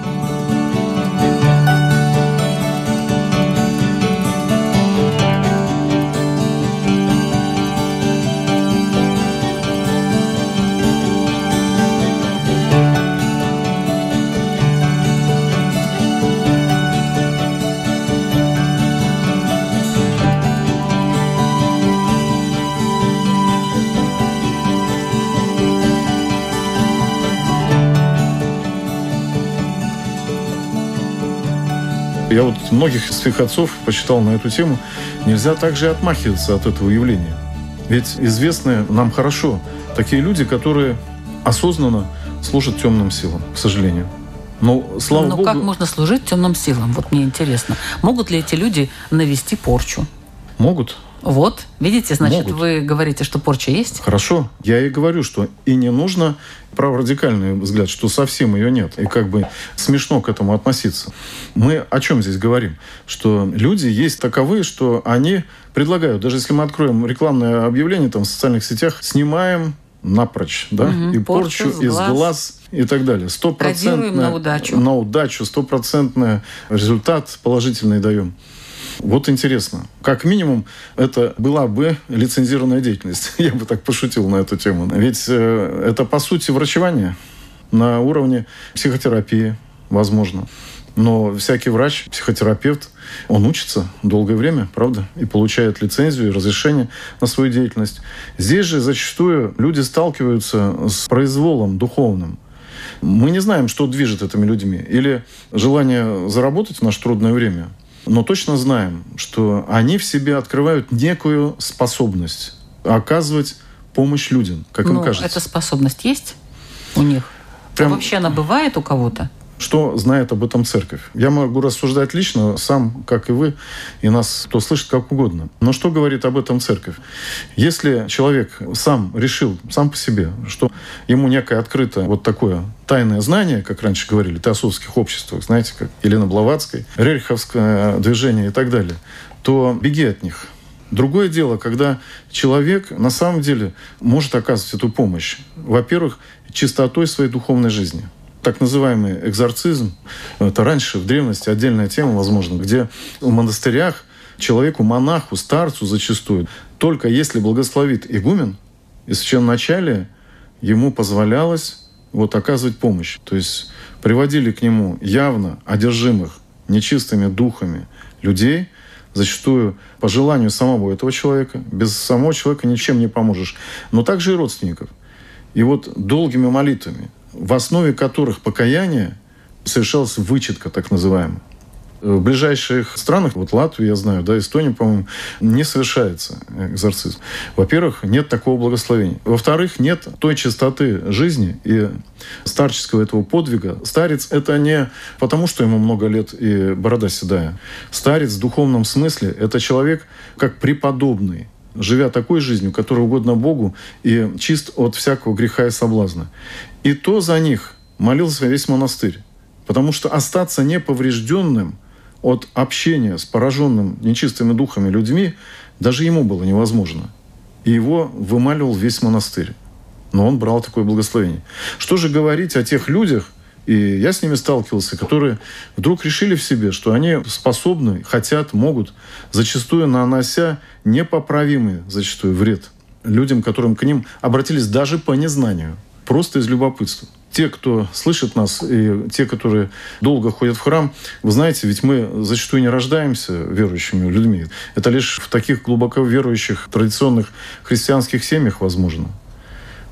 Я 32.42 32.48
вот 32.48 32.72
многих 32.72 33.12
своих 33.12 33.38
отцов 33.38 33.70
почитал 33.86 34.20
на 34.20 34.30
эту 34.30 34.50
тему. 34.50 34.76
Нельзя 35.26 35.54
также 35.54 35.90
отмахиваться 35.90 36.56
от 36.56 36.66
этого 36.66 36.90
явления. 36.90 37.36
Ведь 37.88 38.16
известны 38.18 38.84
нам 38.88 39.12
хорошо 39.12 39.60
такие 39.94 40.20
люди, 40.20 40.44
которые 40.44 40.96
осознанно 41.44 42.08
служат 42.42 42.82
темным 42.82 43.12
силам, 43.12 43.42
к 43.54 43.58
сожалению. 43.58 44.08
Но, 44.60 44.98
слава 44.98 45.26
Но 45.26 45.36
Богу... 45.36 45.44
как 45.44 45.54
можно 45.54 45.86
служить 45.86 46.24
темным 46.24 46.56
силам? 46.56 46.92
Вот 46.94 47.12
мне 47.12 47.22
интересно. 47.22 47.76
Могут 48.02 48.32
ли 48.32 48.40
эти 48.40 48.56
люди 48.56 48.90
навести 49.12 49.54
порчу? 49.54 50.04
Могут. 50.58 50.96
Вот, 51.22 51.62
видите, 51.78 52.14
значит, 52.14 52.46
Могут. 52.46 52.60
вы 52.60 52.80
говорите, 52.80 53.24
что 53.24 53.38
порча 53.38 53.70
есть? 53.70 54.00
Хорошо. 54.00 54.50
Я 54.64 54.84
и 54.84 54.90
говорю, 54.90 55.22
что 55.22 55.48
и 55.64 55.74
не 55.76 55.90
нужно 55.90 56.36
праворадикальный 56.74 57.54
взгляд, 57.54 57.88
что 57.88 58.08
совсем 58.08 58.56
ее 58.56 58.70
нет. 58.70 58.98
И 58.98 59.06
как 59.06 59.28
бы 59.28 59.46
смешно 59.76 60.20
к 60.20 60.28
этому 60.28 60.54
относиться. 60.54 61.12
Мы 61.54 61.84
о 61.90 62.00
чем 62.00 62.22
здесь 62.22 62.38
говорим? 62.38 62.76
Что 63.06 63.48
люди 63.52 63.86
есть 63.86 64.20
таковые, 64.20 64.64
что 64.64 65.02
они 65.04 65.44
предлагают, 65.74 66.22
даже 66.22 66.36
если 66.36 66.52
мы 66.52 66.64
откроем 66.64 67.06
рекламное 67.06 67.66
объявление 67.66 68.08
там 68.08 68.24
в 68.24 68.26
социальных 68.26 68.64
сетях, 68.64 68.98
снимаем 69.00 69.74
напрочь, 70.02 70.66
да, 70.70 70.86
угу, 70.86 71.12
и 71.12 71.18
порчу, 71.18 71.64
порчу 71.64 71.80
из 71.80 71.92
глаз. 71.92 72.10
глаз 72.10 72.60
и 72.72 72.84
так 72.84 73.04
далее. 73.04 73.28
Стопроцентная 73.28 74.10
на 74.10 74.34
удачу. 74.34 74.76
На 74.76 74.96
удачу, 74.96 75.44
стопроцентный 75.44 76.40
результат 76.68 77.38
положительный 77.42 78.00
даем. 78.00 78.34
Вот 78.98 79.28
интересно. 79.28 79.86
Как 80.02 80.24
минимум, 80.24 80.64
это 80.96 81.34
была 81.38 81.66
бы 81.66 81.96
лицензированная 82.08 82.80
деятельность. 82.80 83.32
Я 83.38 83.52
бы 83.52 83.64
так 83.64 83.82
пошутил 83.82 84.28
на 84.28 84.36
эту 84.36 84.56
тему. 84.56 84.88
Ведь 84.92 85.24
э, 85.28 85.84
это, 85.86 86.04
по 86.04 86.18
сути, 86.18 86.50
врачевание 86.50 87.16
на 87.70 88.00
уровне 88.00 88.46
психотерапии, 88.74 89.56
возможно. 89.90 90.46
Но 90.94 91.34
всякий 91.34 91.70
врач, 91.70 92.04
психотерапевт, 92.10 92.90
он 93.28 93.46
учится 93.46 93.88
долгое 94.02 94.36
время, 94.36 94.68
правда, 94.74 95.08
и 95.16 95.24
получает 95.24 95.80
лицензию 95.80 96.28
и 96.28 96.32
разрешение 96.32 96.88
на 97.20 97.26
свою 97.26 97.50
деятельность. 97.50 98.02
Здесь 98.36 98.66
же 98.66 98.80
зачастую 98.80 99.54
люди 99.56 99.80
сталкиваются 99.80 100.74
с 100.88 101.08
произволом 101.08 101.78
духовным. 101.78 102.38
Мы 103.00 103.30
не 103.30 103.40
знаем, 103.40 103.68
что 103.68 103.86
движет 103.86 104.22
этими 104.22 104.44
людьми. 104.44 104.76
Или 104.76 105.24
желание 105.50 106.28
заработать 106.28 106.78
в 106.78 106.82
наше 106.82 107.00
трудное 107.00 107.32
время– 107.32 107.70
но 108.06 108.22
точно 108.22 108.56
знаем, 108.56 109.04
что 109.16 109.64
они 109.68 109.98
в 109.98 110.04
себе 110.04 110.36
открывают 110.36 110.90
некую 110.92 111.56
способность 111.58 112.54
оказывать 112.84 113.56
помощь 113.94 114.30
людям, 114.30 114.64
как 114.72 114.86
ну, 114.86 114.98
им 114.98 115.04
кажется. 115.04 115.26
Эта 115.26 115.40
способность 115.40 116.04
есть 116.04 116.34
у 116.96 117.02
них? 117.02 117.24
Прям... 117.76 117.92
А 117.92 117.94
вообще 117.94 118.16
она 118.16 118.30
бывает 118.30 118.76
у 118.76 118.82
кого-то? 118.82 119.30
Что 119.58 119.96
знает 119.96 120.32
об 120.32 120.42
этом 120.42 120.64
церковь? 120.64 121.02
Я 121.14 121.30
могу 121.30 121.60
рассуждать 121.60 122.14
лично, 122.14 122.56
сам, 122.56 123.04
как 123.06 123.28
и 123.28 123.32
вы, 123.32 123.54
и 124.00 124.08
нас 124.08 124.46
кто 124.48 124.58
слышит 124.58 124.88
как 124.88 125.12
угодно. 125.12 125.50
Но 125.60 125.72
что 125.72 125.92
говорит 125.92 126.24
об 126.24 126.36
этом 126.36 126.58
церковь? 126.58 126.96
Если 127.54 128.06
человек 128.08 128.60
сам 128.74 129.12
решил, 129.14 129.56
сам 129.70 129.90
по 129.90 129.96
себе, 129.96 130.32
что 130.48 130.72
ему 131.06 131.28
некое 131.28 131.60
открыто 131.60 132.00
вот 132.00 132.24
такое 132.24 132.64
тайное 132.86 133.20
знание, 133.20 133.62
как 133.62 133.82
раньше 133.82 134.08
говорили, 134.08 134.38
теософских 134.38 134.96
обществах, 134.96 135.44
знаете, 135.44 135.74
как 135.78 135.90
Елена 136.02 136.26
Блаватская, 136.26 136.84
Рериховское 136.96 137.98
движение 137.98 138.48
и 138.48 138.50
так 138.50 138.70
далее, 138.70 138.96
то 139.42 139.78
беги 139.80 140.04
от 140.04 140.22
них. 140.22 140.46
Другое 140.90 141.28
дело, 141.28 141.56
когда 141.56 142.00
человек 142.30 142.90
на 142.90 143.10
самом 143.10 143.40
деле 143.40 143.72
может 144.00 144.34
оказывать 144.34 144.74
эту 144.74 144.90
помощь. 144.90 145.38
Во-первых, 145.56 146.18
чистотой 146.52 147.06
своей 147.06 147.30
духовной 147.30 147.70
жизни– 147.70 148.08
так 148.42 148.60
называемый 148.60 149.28
экзорцизм. 149.28 149.94
Это 150.38 150.64
раньше, 150.64 150.98
в 150.98 151.06
древности, 151.06 151.48
отдельная 151.48 151.88
тема, 151.88 152.12
возможно, 152.12 152.58
где 152.58 152.88
в 153.20 153.30
монастырях 153.30 154.04
человеку, 154.38 154.82
монаху, 154.82 155.36
старцу 155.36 155.86
зачастую, 155.86 156.48
только 156.78 157.08
если 157.08 157.38
благословит 157.38 158.12
игумен, 158.12 158.56
и 159.06 159.12
в 159.12 159.40
начале 159.40 160.08
ему 160.60 160.92
позволялось 160.92 161.81
вот 162.12 162.34
оказывать 162.34 162.78
помощь. 162.78 163.18
То 163.24 163.36
есть 163.36 163.70
приводили 164.02 164.52
к 164.52 164.62
нему 164.62 164.98
явно 165.00 165.58
одержимых 165.64 166.38
нечистыми 166.68 167.26
духами 167.26 167.86
людей, 168.22 168.68
зачастую 169.14 169.76
по 170.00 170.08
желанию 170.08 170.50
самого 170.50 170.92
этого 170.92 171.12
человека. 171.12 171.62
Без 171.70 171.96
самого 171.96 172.32
человека 172.34 172.66
ничем 172.66 172.98
не 172.98 173.08
поможешь. 173.08 173.56
Но 173.90 174.02
также 174.02 174.32
и 174.32 174.36
родственников. 174.36 174.88
И 175.54 175.62
вот 175.62 175.92
долгими 175.96 176.48
молитвами, 176.48 177.10
в 177.32 177.52
основе 177.52 177.92
которых 177.92 178.40
покаяние 178.40 179.18
совершалась 179.64 180.18
вычетка, 180.18 180.70
так 180.70 180.90
называемая. 180.90 181.40
В 182.02 182.20
ближайших 182.20 182.98
странах, 182.98 183.36
вот 183.36 183.52
Латвию 183.52 183.90
я 183.90 183.94
знаю, 183.94 184.24
да, 184.24 184.36
Эстонию, 184.36 184.74
по-моему, 184.74 185.06
не 185.40 185.62
совершается 185.62 186.36
экзорцизм. 186.58 187.20
Во-первых, 187.54 188.02
нет 188.02 188.28
такого 188.28 188.58
благословения. 188.58 189.20
Во-вторых, 189.24 189.78
нет 189.78 190.08
той 190.18 190.34
чистоты 190.34 191.12
жизни 191.12 191.60
и 191.62 191.88
старческого 192.42 193.02
этого 193.02 193.22
подвига. 193.22 193.78
Старец– 193.84 194.26
это 194.30 194.58
не 194.58 194.90
потому, 195.20 195.46
что 195.46 195.62
ему 195.62 195.78
много 195.78 196.08
лет 196.08 196.34
и 196.36 196.74
борода 196.74 197.08
седая. 197.08 197.56
Старец 197.92 198.32
в 198.32 198.40
духовном 198.40 198.84
смысле– 198.84 199.30
это 199.38 199.60
человек 199.60 200.04
как 200.36 200.56
преподобный, 200.56 201.46
живя 201.76 202.08
такой 202.08 202.40
жизнью, 202.40 202.72
которая 202.72 203.04
угодна 203.04 203.36
Богу 203.36 203.76
и 204.02 204.28
чист 204.40 204.72
от 204.74 204.96
всякого 204.96 205.34
греха 205.36 205.68
и 205.68 205.70
соблазна. 205.70 206.28
И 206.82 206.94
то 206.94 207.20
за 207.20 207.38
них 207.38 207.76
молился 207.98 208.48
весь 208.48 208.66
монастырь. 208.66 209.20
Потому 209.68 209.92
что 209.92 210.12
остаться 210.12 210.64
неповрежденным 210.64 211.78
от 212.22 212.48
общения 212.54 213.18
с 213.18 213.24
пораженным 213.24 213.98
нечистыми 214.00 214.52
духами 214.52 214.88
людьми 214.88 215.34
даже 215.80 216.04
ему 216.04 216.24
было 216.24 216.44
невозможно. 216.44 217.10
И 217.64 217.70
его 217.70 218.10
вымаливал 218.14 218.74
весь 218.74 219.02
монастырь. 219.02 219.52
Но 220.12 220.26
он 220.26 220.38
брал 220.38 220.60
такое 220.60 220.84
благословение. 220.84 221.42
Что 221.78 221.96
же 221.96 222.08
говорить 222.08 222.56
о 222.56 222.62
тех 222.62 222.88
людях, 222.88 223.30
и 223.66 223.74
я 223.74 224.12
с 224.12 224.22
ними 224.22 224.34
сталкивался, 224.34 224.96
которые 224.96 225.38
вдруг 225.76 226.04
решили 226.04 226.34
в 226.34 226.42
себе, 226.42 226.72
что 226.72 226.92
они 226.92 227.18
способны, 227.26 228.02
хотят, 228.02 228.52
могут, 228.52 228.92
зачастую 229.30 229.86
нанося 229.86 230.58
непоправимый 230.84 231.82
зачастую 231.88 232.34
вред 232.34 232.70
людям, 233.04 233.42
которым 233.42 233.76
к 233.76 233.84
ним 233.84 234.04
обратились 234.20 234.66
даже 234.66 234.98
по 234.98 235.12
незнанию– 235.12 235.76
просто 236.04 236.38
из 236.38 236.48
любопытства. 236.48 237.08
Те, 237.32 237.48
кто 237.48 237.88
слышит 237.92 238.36
нас, 238.36 238.62
и 238.62 239.08
те, 239.10 239.26
которые 239.26 239.70
долго 240.00 240.30
ходят 240.30 240.56
в 240.56 240.60
храм, 240.60 240.92
вы 241.22 241.32
знаете, 241.32 241.66
ведь 241.66 241.82
мы 241.82 242.24
зачастую 242.24 242.62
не 242.62 242.68
рождаемся 242.68 243.32
верующими 243.32 244.10
людьми. 244.10 244.46
Это 244.74 244.90
лишь 244.90 245.18
в 245.18 245.28
таких 245.28 245.62
глубоко 245.62 246.02
верующих 246.02 246.68
традиционных 246.70 247.32
христианских 247.62 248.24
семьях 248.24 248.60
возможно. 248.60 249.08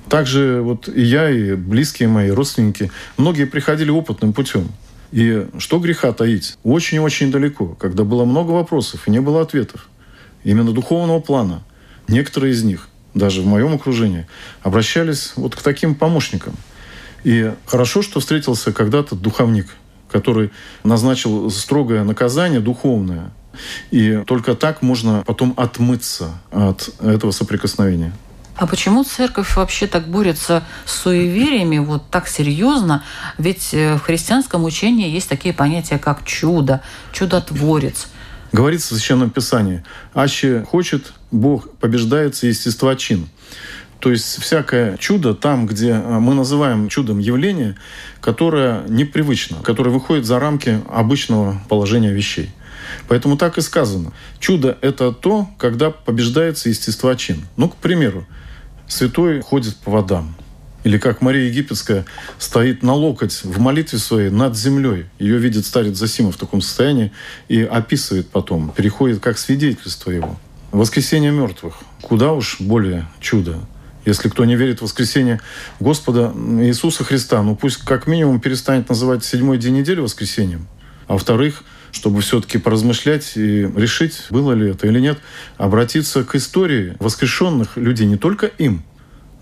Также 0.09 0.61
вот 0.61 0.89
и 0.89 1.03
я, 1.03 1.31
и 1.31 1.55
близкие 1.55 2.09
мои, 2.09 2.31
родственники, 2.31 2.91
многие 3.17 3.45
приходили 3.45 3.91
опытным 3.91 4.33
путем. 4.33 4.69
И 5.13 5.47
что 5.59 5.79
греха 5.79 6.13
таить? 6.13 6.59
Очень-очень 6.63 7.33
далеко, 7.33 7.69
когда 7.69 8.05
было 8.05 8.25
много 8.25 8.51
вопросов 8.51 9.09
и 9.09 9.11
не 9.11 9.21
было 9.21 9.43
ответов. 9.43 9.89
Именно 10.45 10.73
духовного 10.73 11.21
плана. 11.21 11.63
Некоторые 12.07 12.53
из 12.53 12.63
них 12.63 12.91
даже 13.15 13.43
в 13.43 13.47
моем 13.47 13.75
окружении, 13.75 14.27
обращались 14.63 15.33
вот 15.37 15.57
к 15.57 15.63
таким 15.63 15.95
помощникам. 15.95 16.55
И 17.25 17.53
хорошо, 17.67 18.03
что 18.03 18.21
встретился 18.21 18.73
когда-то 18.73 19.15
духовник, 19.15 19.69
который 20.11 20.51
назначил 20.85 21.51
строгое 21.51 22.05
наказание 22.05 22.61
духовное. 22.61 23.31
И 23.91 24.23
только 24.27 24.55
так 24.55 24.83
можно 24.83 25.23
потом 25.27 25.55
отмыться 25.57 26.41
от 26.51 26.91
этого 27.01 27.31
соприкосновения. 27.31 28.13
А 28.57 28.67
почему 28.67 29.05
церковь 29.05 29.57
вообще 29.57 29.87
так 29.87 30.09
борется 30.09 30.63
с 30.85 30.93
суевериями 31.01 31.79
вот 31.79 32.11
так 32.11 32.29
серьезно? 32.29 33.03
Ведь 33.39 33.71
э, 33.73 33.95
в 33.97 34.01
христианском 34.01 34.65
учении 34.65 35.09
есть 35.09 35.29
такие 35.29 35.55
понятия, 35.55 35.99
как 35.99 36.25
чудо, 36.25 36.83
чудотворец– 37.13 38.09
Говорится 38.53 38.95
в 38.95 38.99
Священном 38.99 39.31
Писании, 39.31 39.85
«Аще 40.13 40.65
хочет, 40.69 41.13
Бог 41.31 41.71
побеждается 41.77 42.49
естества 42.49 42.97
чин». 42.97 43.29
То 44.01 44.11
есть 44.11 44.41
всякое 44.41 44.97
чудо 44.97 45.35
там, 45.35 45.67
где 45.67 45.93
а, 45.93 46.21
мы 46.21 46.35
называем 46.35 46.89
чудом 46.89 47.19
явление, 47.19 47.77
которое 48.21 48.83
непривычно, 48.89 49.59
которое 49.63 49.91
выходит 49.91 50.25
за 50.25 50.41
рамки 50.41 50.81
обычного 50.91 51.61
положения 51.69 52.13
вещей. 52.13 52.51
Поэтому 53.09 53.37
так 53.37 53.59
и 53.59 53.61
сказано. 53.61 54.13
Чудо– 54.39 54.79
это 54.81 55.13
то, 55.13 55.49
когда 55.59 55.91
побеждается 55.91 56.71
естества 56.71 57.15
чин. 57.15 57.47
Ну, 57.57 57.69
к 57.69 57.77
примеру, 57.77 58.27
святой 58.89 59.43
ходит 59.43 59.77
по 59.77 59.91
водам. 59.91 60.35
Или 60.83 60.97
как 60.97 61.21
Мария 61.21 61.49
Египетская 61.49 62.07
стоит 62.39 62.83
на 62.83 62.95
локоть 62.95 63.45
в 63.45 63.61
молитве 63.61 63.99
своей 63.99 64.31
над 64.31 64.57
землей. 64.57 65.07
Ее 65.19 65.37
видит 65.37 65.67
старец 65.67 65.99
Засима 65.99 66.33
в 66.33 66.37
таком 66.37 66.63
состоянии 66.63 67.13
и 67.49 67.61
описывает 67.63 68.31
потом, 68.31 68.73
переходит 68.75 69.21
как 69.21 69.37
свидетельство 69.37 70.11
его. 70.11 70.39
Воскресение 70.73 71.33
мертвых. 71.33 71.75
Куда 72.01 72.33
уж 72.33 72.61
более 72.61 73.07
чудо. 73.21 73.61
Если 74.11 74.29
кто 74.29 74.45
не 74.45 74.57
верит 74.57 74.81
в 74.81 74.83
воскресение 74.83 75.41
Господа 75.79 76.33
Иисуса 76.35 77.05
Христа, 77.05 77.45
ну 77.45 77.55
пусть 77.55 77.77
как 77.77 78.09
минимум 78.09 78.41
перестанет 78.41 78.89
называть 78.89 79.25
седьмой 79.25 79.57
день 79.57 79.77
недели 79.77 80.01
воскресением. 80.01 80.67
А 81.07 81.13
во-вторых, 81.13 81.63
чтобы 81.93 82.21
все-таки 82.21 82.59
поразмышлять 82.59 83.37
и 83.37 83.71
решить, 83.77 84.25
было 84.31 84.51
ли 84.51 84.71
это 84.71 84.89
или 84.89 84.99
нет, 84.99 85.21
обратиться 85.59 86.25
к 86.25 86.35
истории 86.35 86.97
воскрешенных 86.99 87.77
людей, 87.77 88.09
не 88.09 88.17
только 88.17 88.47
им, 88.47 88.83